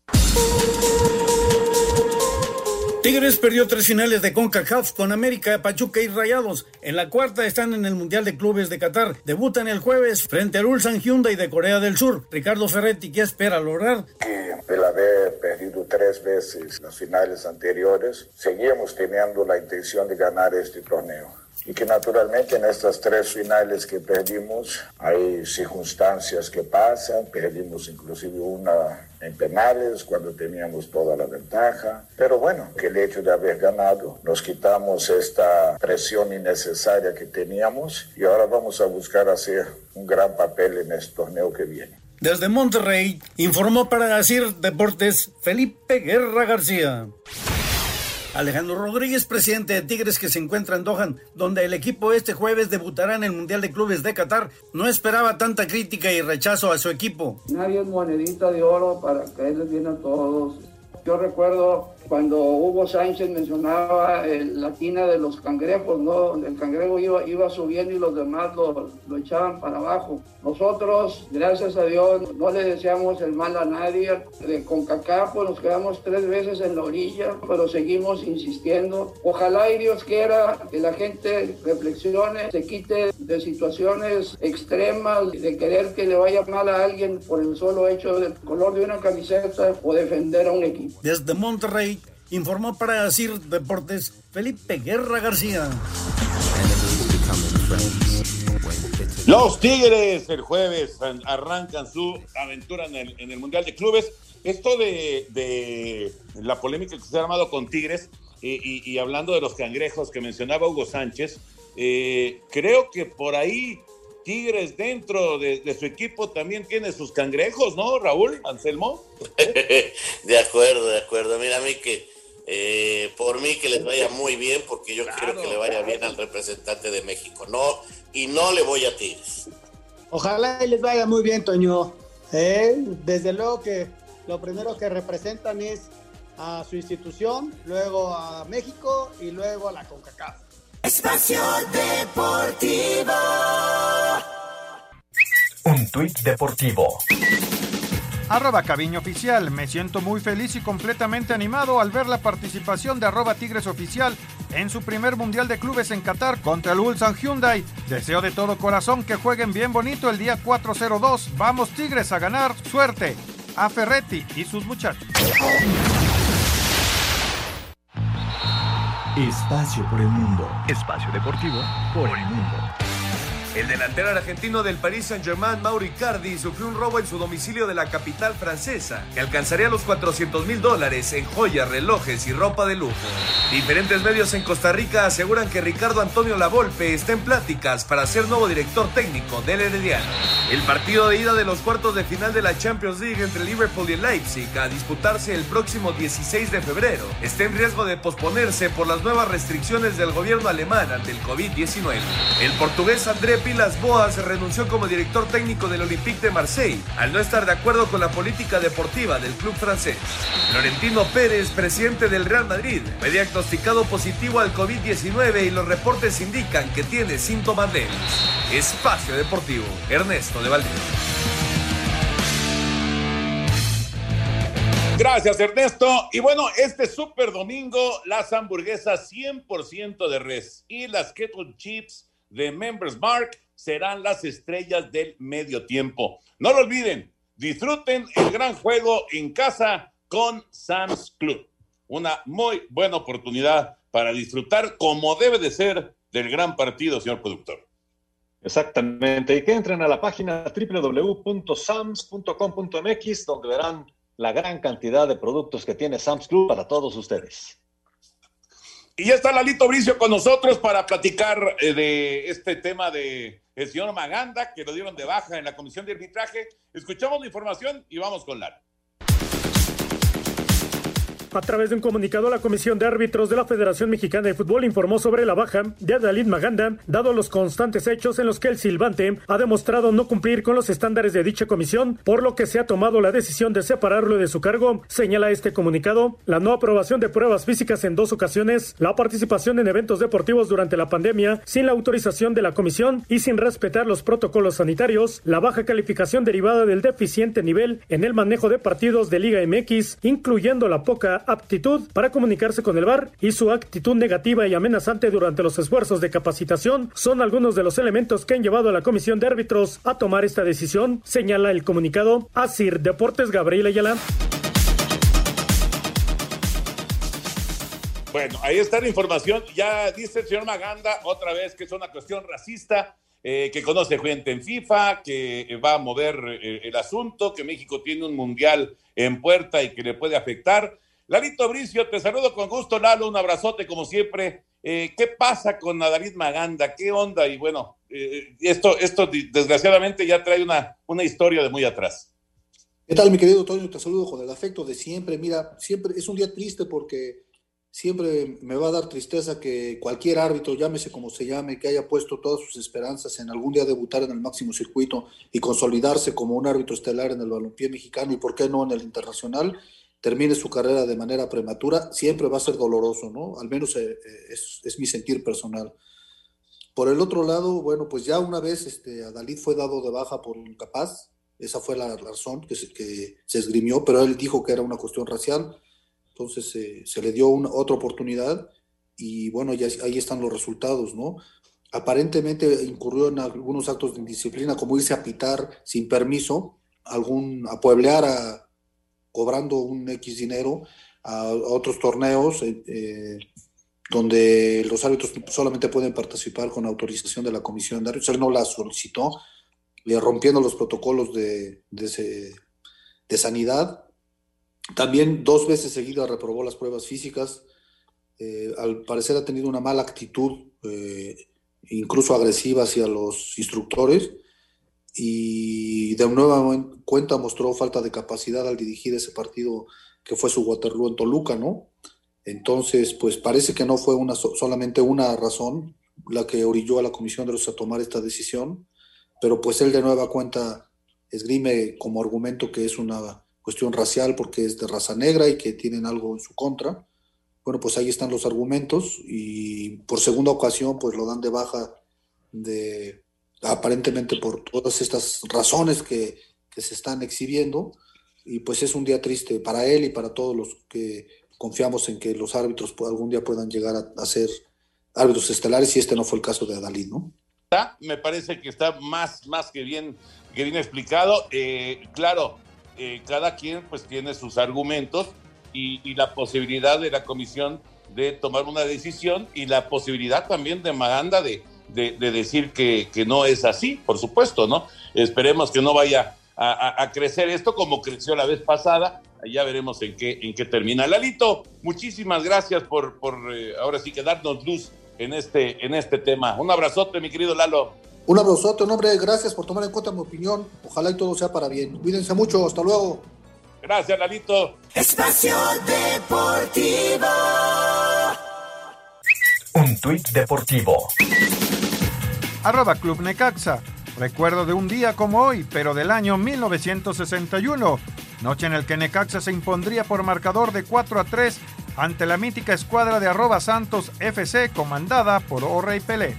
[3.03, 6.65] Tigres perdió tres finales de CONCACAF con América, Pachuca y Rayados.
[6.81, 9.17] En la cuarta están en el Mundial de Clubes de Qatar.
[9.25, 12.23] Debutan el jueves frente al Ulsan Hyundai de Corea del Sur.
[12.31, 14.05] Ricardo Ferretti, ¿qué espera lograr?
[14.69, 20.81] El haber perdido tres veces las finales anteriores, seguimos teniendo la intención de ganar este
[20.81, 27.87] torneo y que naturalmente en estas tres finales que perdimos hay circunstancias que pasan, perdimos
[27.87, 33.31] inclusive una en penales cuando teníamos toda la ventaja, pero bueno, que el hecho de
[33.31, 39.67] haber ganado nos quitamos esta presión innecesaria que teníamos y ahora vamos a buscar hacer
[39.93, 42.03] un gran papel en este torneo que viene.
[42.19, 47.07] Desde Monterrey informó para decir Deportes Felipe Guerra García.
[48.33, 52.71] Alejandro Rodríguez, presidente de Tigres que se encuentra en Doha, donde el equipo este jueves
[52.71, 56.79] debutará en el Mundial de Clubes de Qatar, no esperaba tanta crítica y rechazo a
[56.79, 57.39] su equipo.
[57.49, 60.55] Nadie es monedita de oro para caerles bien a todos.
[61.05, 66.35] Yo recuerdo cuando Hugo Sánchez mencionaba la tina de los cangrejos, ¿no?
[66.45, 70.21] El cangrejo iba, iba subiendo y los demás lo, lo, echaban para abajo.
[70.43, 74.11] Nosotros, gracias a Dios, no le deseamos el mal a nadie.
[74.45, 79.15] De CONCACAF pues, nos quedamos tres veces en la orilla, pero seguimos insistiendo.
[79.23, 85.95] Ojalá y Dios quiera que la gente reflexione, se quite de situaciones extremas, de querer
[85.95, 89.73] que le vaya mal a alguien por el solo hecho del color de una camiseta
[89.81, 90.99] o defender a un equipo.
[91.01, 92.02] Desde Monterrey,
[92.33, 95.69] informó para decir Deportes Felipe Guerra García.
[99.27, 104.11] Los Tigres el jueves arrancan su aventura en el, en el Mundial de Clubes.
[104.43, 106.11] Esto de, de,
[106.41, 108.09] la polémica que se ha armado con Tigres
[108.41, 111.37] y, y, hablando de los cangrejos que mencionaba Hugo Sánchez,
[111.77, 113.79] eh, creo que por ahí
[114.25, 119.05] Tigres dentro de, de, su equipo también tiene sus cangrejos, ¿no, Raúl Anselmo?
[119.37, 121.39] de acuerdo, de acuerdo.
[121.39, 122.12] Mira, a mí que
[122.45, 125.81] eh, por mí que les vaya muy bien, porque yo claro, quiero que le vaya
[125.81, 127.45] bien al representante de México.
[127.47, 127.79] No,
[128.11, 129.49] y no le voy a Tigres.
[130.09, 131.93] Ojalá les vaya muy bien, Toño.
[132.31, 132.75] Eh,
[133.05, 133.87] desde luego que
[134.27, 135.83] lo primero que representan es
[136.37, 140.37] a su institución, luego a México y luego a la CONCACAF.
[140.81, 141.39] Espacio
[141.71, 143.13] Deportivo.
[145.65, 146.99] Un tuit deportivo.
[148.33, 149.51] Arroba Caviño Oficial.
[149.51, 154.17] Me siento muy feliz y completamente animado al ver la participación de arroba Tigres Oficial
[154.55, 157.63] en su primer Mundial de Clubes en Qatar contra el Ulsan Hyundai.
[157.87, 161.29] Deseo de todo corazón que jueguen bien bonito el día 402.
[161.37, 162.55] Vamos Tigres a ganar.
[162.71, 163.15] Suerte
[163.55, 165.07] a Ferretti y sus muchachos.
[169.15, 170.49] Espacio por el mundo.
[170.67, 171.61] Espacio deportivo
[171.93, 172.82] por el mundo.
[173.55, 177.75] El delantero argentino del Paris Saint-Germain, Mauri Cardi, sufrió un robo en su domicilio de
[177.75, 182.75] la capital francesa, que alcanzaría los 400 mil dólares en joyas, relojes y ropa de
[182.75, 182.93] lujo.
[183.51, 188.27] Diferentes medios en Costa Rica aseguran que Ricardo Antonio Lavolpe está en pláticas para ser
[188.27, 190.11] nuevo director técnico del Herediano.
[190.49, 193.87] El partido de ida de los cuartos de final de la Champions League entre Liverpool
[193.87, 198.87] y Leipzig, a disputarse el próximo 16 de febrero, está en riesgo de posponerse por
[198.87, 201.99] las nuevas restricciones del gobierno alemán ante el COVID-19.
[202.41, 207.19] El portugués André Pilas Boas renunció como director técnico del Olympique de Marseille al no
[207.19, 209.97] estar de acuerdo con la política deportiva del club francés.
[210.51, 216.69] Florentino Pérez, presidente del Real Madrid, fue diagnosticado positivo al COVID-19 y los reportes indican
[216.73, 217.89] que tiene síntomas leves.
[218.53, 220.71] Espacio Deportivo, Ernesto de Valdés.
[224.97, 226.07] Gracias, Ernesto.
[226.13, 232.51] Y bueno, este super domingo, las hamburguesas 100% de res y las kettle chips de
[232.51, 236.19] Members Mark serán las estrellas del medio tiempo.
[236.39, 241.47] No lo olviden, disfruten el gran juego en casa con Sam's Club.
[241.87, 247.67] Una muy buena oportunidad para disfrutar como debe de ser del gran partido, señor productor.
[248.41, 253.85] Exactamente, y que entren a la página www.sams.com.mx donde verán
[254.17, 257.62] la gran cantidad de productos que tiene Sam's Club para todos ustedes.
[258.95, 263.67] Y ya está Lalito Bricio con nosotros para platicar eh, de este tema de el
[263.67, 266.47] señor Maganda, que lo dieron de baja en la comisión de arbitraje.
[266.71, 268.55] Escuchamos la información y vamos con Lalo.
[271.33, 274.65] A través de un comunicado, la Comisión de Árbitros de la Federación Mexicana de Fútbol
[274.65, 278.59] informó sobre la baja de Adalid Maganda, dado los constantes hechos en los que el
[278.59, 282.59] silbante ha demostrado no cumplir con los estándares de dicha comisión, por lo que se
[282.59, 284.83] ha tomado la decisión de separarlo de su cargo.
[284.87, 289.67] Señala este comunicado la no aprobación de pruebas físicas en dos ocasiones, la participación en
[289.67, 294.03] eventos deportivos durante la pandemia sin la autorización de la comisión y sin respetar los
[294.03, 299.17] protocolos sanitarios, la baja calificación derivada del deficiente nivel en el manejo de partidos de
[299.17, 304.47] Liga MX, incluyendo la poca aptitud para comunicarse con el VAR y su actitud negativa
[304.47, 308.69] y amenazante durante los esfuerzos de capacitación, son algunos de los elementos que han llevado
[308.69, 312.29] a la comisión de árbitros a tomar esta decisión, señala el comunicado.
[312.33, 313.97] Asir Deportes Gabriel Ayala.
[318.13, 319.43] Bueno, ahí está la información.
[319.55, 323.97] Ya dice el señor Maganda otra vez que es una cuestión racista, eh, que conoce
[323.97, 328.77] gente en FIFA, que va a mover eh, el asunto, que México tiene un mundial
[328.95, 330.77] en puerta y que le puede afectar.
[331.07, 334.45] Lalito Bricio, te saludo con gusto, Lalo, un abrazote como siempre.
[334.63, 336.73] Eh, ¿Qué pasa con David Maganda?
[336.73, 337.27] ¿Qué onda?
[337.27, 337.77] Y bueno,
[338.39, 342.13] esto, esto desgraciadamente ya trae una, una historia de muy atrás.
[342.87, 343.69] ¿Qué tal, mi querido Toño?
[343.69, 345.17] Te saludo con el afecto de siempre.
[345.17, 347.23] Mira, siempre es un día triste porque
[347.69, 351.87] siempre me va a dar tristeza que cualquier árbitro, llámese como se llame, que haya
[351.87, 356.35] puesto todas sus esperanzas en algún día debutar en el máximo circuito y consolidarse como
[356.35, 359.59] un árbitro estelar en el balompié mexicano y por qué no en el internacional,
[360.03, 363.39] termine su carrera de manera prematura, siempre va a ser doloroso, ¿no?
[363.39, 364.33] Al menos eh, eh,
[364.63, 365.73] es, mi sentir personal.
[366.75, 370.21] Por el otro lado, bueno, pues ya una vez este, Adalid fue dado de baja
[370.21, 372.67] por incapaz, esa fue la razón que se,
[373.31, 375.55] esgrimió, pero él dijo que era una cuestión racial
[376.09, 378.49] entonces eh, se le dio otra oportunidad
[378.95, 381.15] y bueno, ya ahí están los resultados, ¿no?
[381.71, 387.59] Aparentemente incurrió en algunos actos de indisciplina, como irse a pitar sin permiso, algún, a
[387.59, 388.42] pueblear a,
[389.13, 390.63] cobrando un X dinero
[391.03, 393.19] a, otros torneos eh, eh,
[393.89, 398.13] donde los árbitros solamente pueden participar con autorización de la comisión de árbitros.
[398.13, 399.21] Él no la solicitó,
[399.85, 403.83] rompiendo los protocolos de, de, sanidad
[404.75, 407.43] también dos veces seguidas reprobó las pruebas físicas.
[408.17, 411.27] Eh, al parecer ha tenido una mala actitud, eh,
[411.69, 414.11] incluso agresiva hacia los instructores.
[414.95, 419.65] Y de nueva cuenta mostró falta de capacidad al dirigir ese partido
[420.03, 421.69] que fue su Waterloo en Toluca, ¿no?
[422.25, 425.75] Entonces, pues parece que no fue una, solamente una razón
[426.09, 428.67] la que orilló a la Comisión de los a tomar esta decisión,
[429.21, 430.69] pero pues él de nueva cuenta
[431.09, 435.53] esgrime como argumento que es una cuestión racial porque es de raza negra y que
[435.53, 436.87] tienen algo en su contra.
[437.45, 441.75] Bueno, pues ahí están los argumentos y por segunda ocasión pues lo dan de baja
[442.31, 443.02] de
[443.43, 446.19] aparentemente por todas estas razones que,
[446.49, 447.73] que se están exhibiendo
[448.25, 451.99] y pues es un día triste para él y para todos los que confiamos en
[451.99, 454.29] que los árbitros algún día puedan llegar a, ser
[454.95, 457.11] árbitros estelares y este no fue el caso de Adalid, ¿no?
[457.81, 459.95] Me parece que está más, más que bien,
[460.33, 461.27] que bien explicado.
[461.31, 462.39] Eh, claro,
[462.77, 465.07] eh, cada quien pues tiene sus argumentos
[465.51, 467.61] y, la posibilidad de la comisión
[467.93, 473.05] de tomar una decisión y la posibilidad también de Maganda de, de, decir que, que,
[473.05, 474.67] no es así, por supuesto, ¿no?
[474.93, 479.01] Esperemos que no vaya a, crecer esto como creció la vez pasada.
[479.25, 480.85] Ya veremos en qué, en qué termina.
[480.85, 485.97] Lalito, muchísimas gracias por, por eh, ahora sí que darnos luz en este, en este
[485.97, 486.35] tema.
[486.39, 487.73] Un abrazote, mi querido Lalo.
[488.05, 490.45] Un abrazote, hombre, gracias por tomar en cuenta mi opinión.
[490.65, 491.77] Ojalá y todo sea para bien.
[491.77, 493.01] Cuídense mucho, hasta luego.
[493.61, 494.57] Gracias, Lalito.
[494.73, 497.07] Espacio Deportivo.
[499.53, 500.89] Un tuit deportivo.
[502.43, 503.61] Arroba Club Necaxa.
[503.97, 507.79] Recuerdo de un día como hoy, pero del año 1961.
[508.21, 511.39] Noche en el que Necaxa se impondría por marcador de 4 a 3
[511.77, 516.15] ante la mítica escuadra de arroba Santos FC comandada por Orrey Pelé.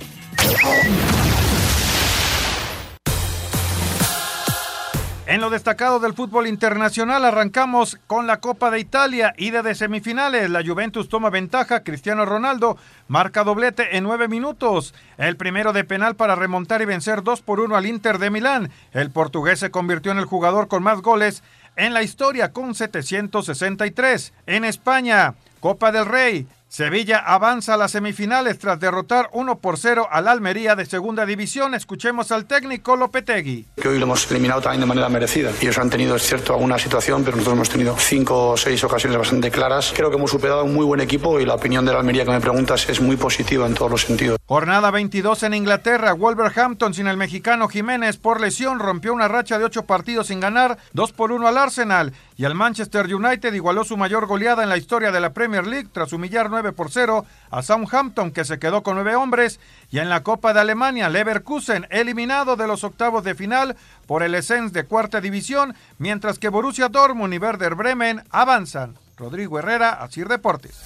[5.27, 10.51] En lo destacado del fútbol internacional arrancamos con la Copa de Italia, ida de semifinales.
[10.51, 12.77] La Juventus toma ventaja, Cristiano Ronaldo
[13.09, 14.93] marca doblete en nueve minutos.
[15.17, 18.71] El primero de penal para remontar y vencer 2 por 1 al Inter de Milán.
[18.93, 21.43] El portugués se convirtió en el jugador con más goles
[21.75, 24.35] en la historia con 763.
[24.47, 30.09] En España, Copa del Rey, Sevilla avanza a las semifinales tras derrotar 1 por 0
[30.11, 31.73] al Almería de Segunda División.
[31.73, 33.65] Escuchemos al técnico Lopetegui.
[33.81, 35.53] Que hoy lo hemos eliminado también de manera merecida.
[35.61, 39.17] Ellos han tenido, es cierto, alguna situación, pero nosotros hemos tenido cinco o seis ocasiones
[39.17, 39.93] bastante claras.
[39.95, 42.33] Creo que hemos superado un muy buen equipo y la opinión de la Almería que
[42.33, 44.37] me preguntas es muy positiva en todos los sentidos.
[44.45, 46.13] Jornada 22 en Inglaterra.
[46.13, 50.79] Wolverhampton sin el mexicano Jiménez por lesión rompió una racha de ocho partidos sin ganar,
[50.93, 52.13] 2 por 1 al Arsenal.
[52.37, 55.91] Y el Manchester United igualó su mayor goleada en la historia de la Premier League
[55.93, 59.61] tras humillar 9 por 0 a Southampton que se quedó con nueve hombres
[59.91, 64.35] y en la Copa de Alemania Leverkusen eliminado de los octavos de final por el
[64.35, 68.97] Essence de cuarta división mientras que Borussia Dortmund y Werder Bremen avanzan.
[69.17, 70.83] Rodrigo Herrera, Asir Deportes.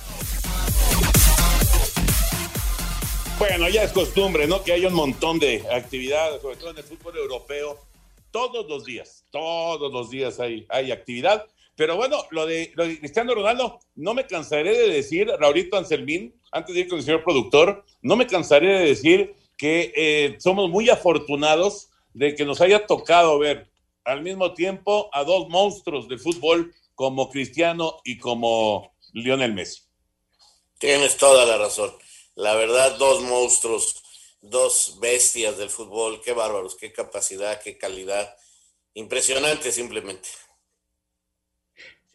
[3.38, 4.64] Bueno, ya es costumbre, ¿no?
[4.64, 7.78] Que haya un montón de actividades, sobre todo en el fútbol europeo,
[8.32, 11.46] todos los días, todos los días hay, hay actividad.
[11.78, 16.34] Pero bueno, lo de, lo de Cristiano Ronaldo, no me cansaré de decir, Raulito Anselmín,
[16.50, 20.68] antes de ir con el señor productor, no me cansaré de decir que eh, somos
[20.68, 23.70] muy afortunados de que nos haya tocado ver
[24.04, 29.82] al mismo tiempo a dos monstruos del fútbol como Cristiano y como Lionel Messi.
[30.80, 31.92] Tienes toda la razón.
[32.34, 34.02] La verdad, dos monstruos,
[34.40, 38.36] dos bestias del fútbol, qué bárbaros, qué capacidad, qué calidad.
[38.94, 40.28] Impresionante simplemente.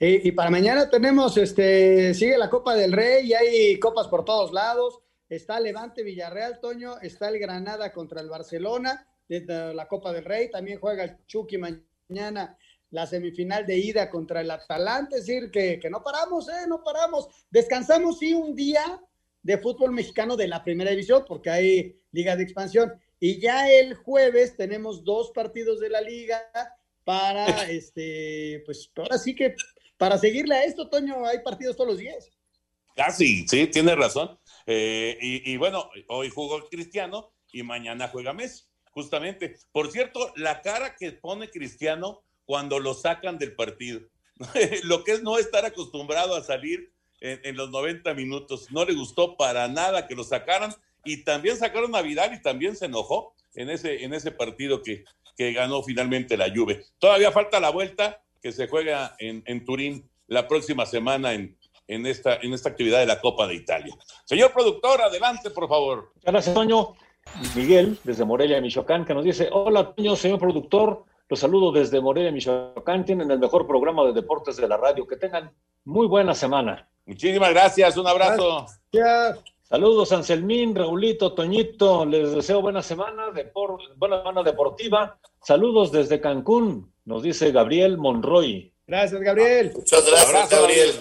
[0.06, 4.52] Y para mañana tenemos, este, sigue la Copa del Rey y hay copas por todos
[4.52, 5.00] lados.
[5.30, 10.78] Está Levante Villarreal, Toño, está el Granada contra el Barcelona, la Copa del Rey, también
[10.78, 12.58] juega el Chucky mañana
[12.90, 16.68] la semifinal de ida contra el Atalante, es decir, que, que no paramos, ¿eh?
[16.68, 17.30] No paramos.
[17.50, 19.02] Descansamos, sí, un día
[19.42, 22.94] de fútbol mexicano de la primera división, porque hay liga de expansión.
[23.22, 26.42] Y ya el jueves tenemos dos partidos de la liga
[27.04, 29.56] para, este, pues ahora sí que
[29.98, 32.30] para seguirle a esto, Toño, hay partidos todos los días.
[32.96, 34.38] Casi, sí, tiene razón.
[34.66, 39.56] Eh, y, bueno, hoy jugó Cristiano y mañana juega Messi, justamente.
[39.72, 44.02] Por cierto, la cara que pone Cristiano cuando lo sacan del partido,
[44.84, 48.94] lo que es no estar acostumbrado a salir en, en, los 90 minutos, no le
[48.94, 50.74] gustó para nada que lo sacaran
[51.06, 55.04] y también sacaron a Vidal y también se enojó en ese, en ese partido que,
[55.36, 56.86] que ganó finalmente la Juve.
[57.00, 62.06] Todavía falta la vuelta que se juega en, en Turín la próxima semana en, en,
[62.06, 63.96] esta, en esta actividad de la Copa de Italia.
[64.26, 66.12] Señor productor, adelante, por favor.
[66.22, 66.94] Gracias, Toño.
[67.56, 72.34] Miguel, desde Morelia, Michoacán, que nos dice, hola, Toño, señor productor, los saludo desde Morelia,
[72.34, 75.50] Michoacán, tienen el mejor programa de deportes de la radio, que tengan
[75.86, 76.90] muy buena semana.
[77.06, 78.66] Muchísimas gracias, un abrazo.
[78.92, 79.44] Gracias.
[79.64, 85.18] Saludos, Anselmín, Raulito, Toñito, les deseo buena semana, depor, buena semana deportiva.
[85.42, 88.74] Saludos desde Cancún, nos dice Gabriel Monroy.
[88.88, 89.72] Gracias, Gabriel.
[89.76, 90.92] Muchas gracias, Abrazo, Gabriel.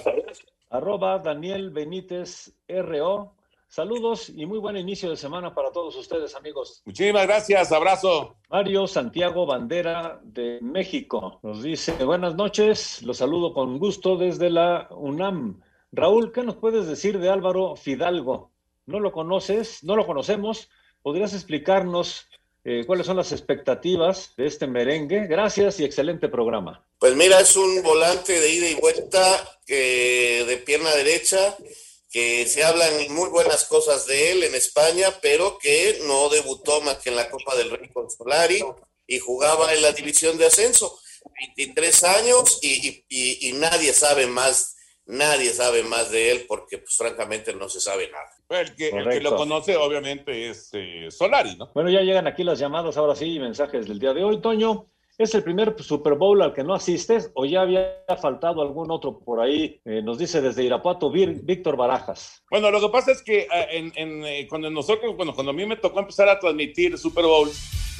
[0.71, 3.35] Arroba Daniel Benítez RO.
[3.69, 6.83] Saludos y muy buen inicio de semana para todos ustedes, amigos.
[6.85, 8.37] Muchísimas gracias, abrazo.
[8.51, 14.89] Mario Santiago Bandera de México nos dice, buenas noches, los saludo con gusto desde la
[14.91, 15.63] UNAM.
[15.91, 18.51] Raúl, ¿qué nos puedes decir de Álvaro Fidalgo?
[18.85, 19.83] ¿No lo conoces?
[19.85, 20.69] ¿No lo conocemos?
[21.01, 22.29] ¿Podrías explicarnos
[22.65, 25.27] eh, cuáles son las expectativas de este merengue?
[25.27, 26.87] Gracias y excelente programa.
[26.99, 31.57] Pues mira, es un volante de ida y vuelta que de pierna derecha
[32.11, 36.99] que se hablan muy buenas cosas de él en España, pero que no debutó más
[36.99, 38.63] que en la Copa del Rey con Solari
[39.07, 41.01] y jugaba en la división de ascenso.
[41.57, 44.77] 23 años y nadie sabe más,
[45.13, 48.61] nadie sabe más de él porque pues francamente no se sabe nada.
[48.63, 51.71] El que, el que lo conoce obviamente es eh, Solari, ¿no?
[51.75, 54.87] Bueno, ya llegan aquí las llamadas, ahora sí, mensajes del día de hoy, Toño.
[55.19, 59.19] ¿Es el primer Super Bowl al que no asistes o ya había faltado algún otro
[59.21, 59.79] por ahí?
[59.85, 62.43] Eh, nos dice desde Irapuato Víctor Barajas.
[62.51, 65.55] Bueno, lo que pasa es que eh, en, en, eh, cuando nosotros, bueno, cuando a
[65.55, 67.51] mí me tocó empezar a transmitir Super Bowl,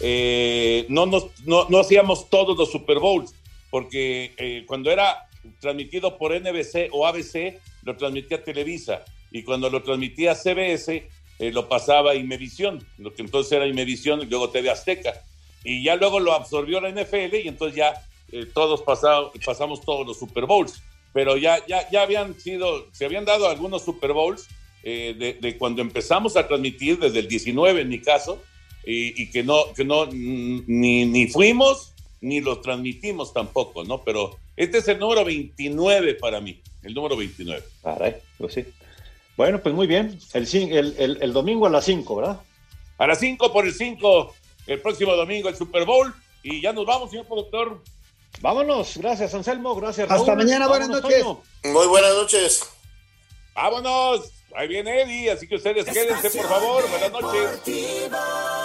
[0.01, 3.35] eh, no, nos, no, no, hacíamos todos los Super Bowls,
[3.71, 5.29] porque cuando era
[5.61, 12.15] transmitido por NBC o ABC, lo transmitía Televisa, y cuando lo transmitía CBS, lo pasaba
[12.15, 15.23] Imevisión, lo que entonces era Imevisión y luego TV Azteca
[15.65, 17.95] y ya luego lo absorbió la NFL y entonces ya
[18.33, 20.83] eh, todos pasado, pasamos todos los Super Bowls.
[21.13, 24.49] Pero ya, ya, ya habían sido, se habían dado algunos Super Bowls
[24.83, 28.43] eh, de, de, cuando empezamos a transmitir, desde el 19 en mi caso,
[28.85, 31.92] y, y que no, que no ni, ni, fuimos
[32.23, 34.03] ni los transmitimos tampoco, ¿no?
[34.03, 37.63] Pero este es el número 29 para mí, el número 29.
[37.83, 38.65] Caray, pues sí.
[39.37, 40.19] Bueno, pues muy bien.
[40.33, 42.41] El, el, el, el domingo a las 5, ¿verdad?
[42.99, 44.35] A las 5 por el 5
[44.67, 46.15] el próximo domingo el Super Bowl.
[46.43, 47.83] Y ya nos vamos, señor productor.
[48.41, 48.97] Vámonos.
[48.97, 49.75] Gracias, Anselmo.
[49.75, 50.21] Gracias, Raúl.
[50.21, 50.69] Hasta mañana.
[50.69, 51.23] Buenas Vámonos, noches.
[51.25, 51.75] Toño.
[51.75, 52.69] Muy buenas noches.
[53.55, 54.31] Vámonos.
[54.55, 56.89] Ahí viene Eddie, así que ustedes quédense, por favor.
[56.89, 58.62] Buenas noches.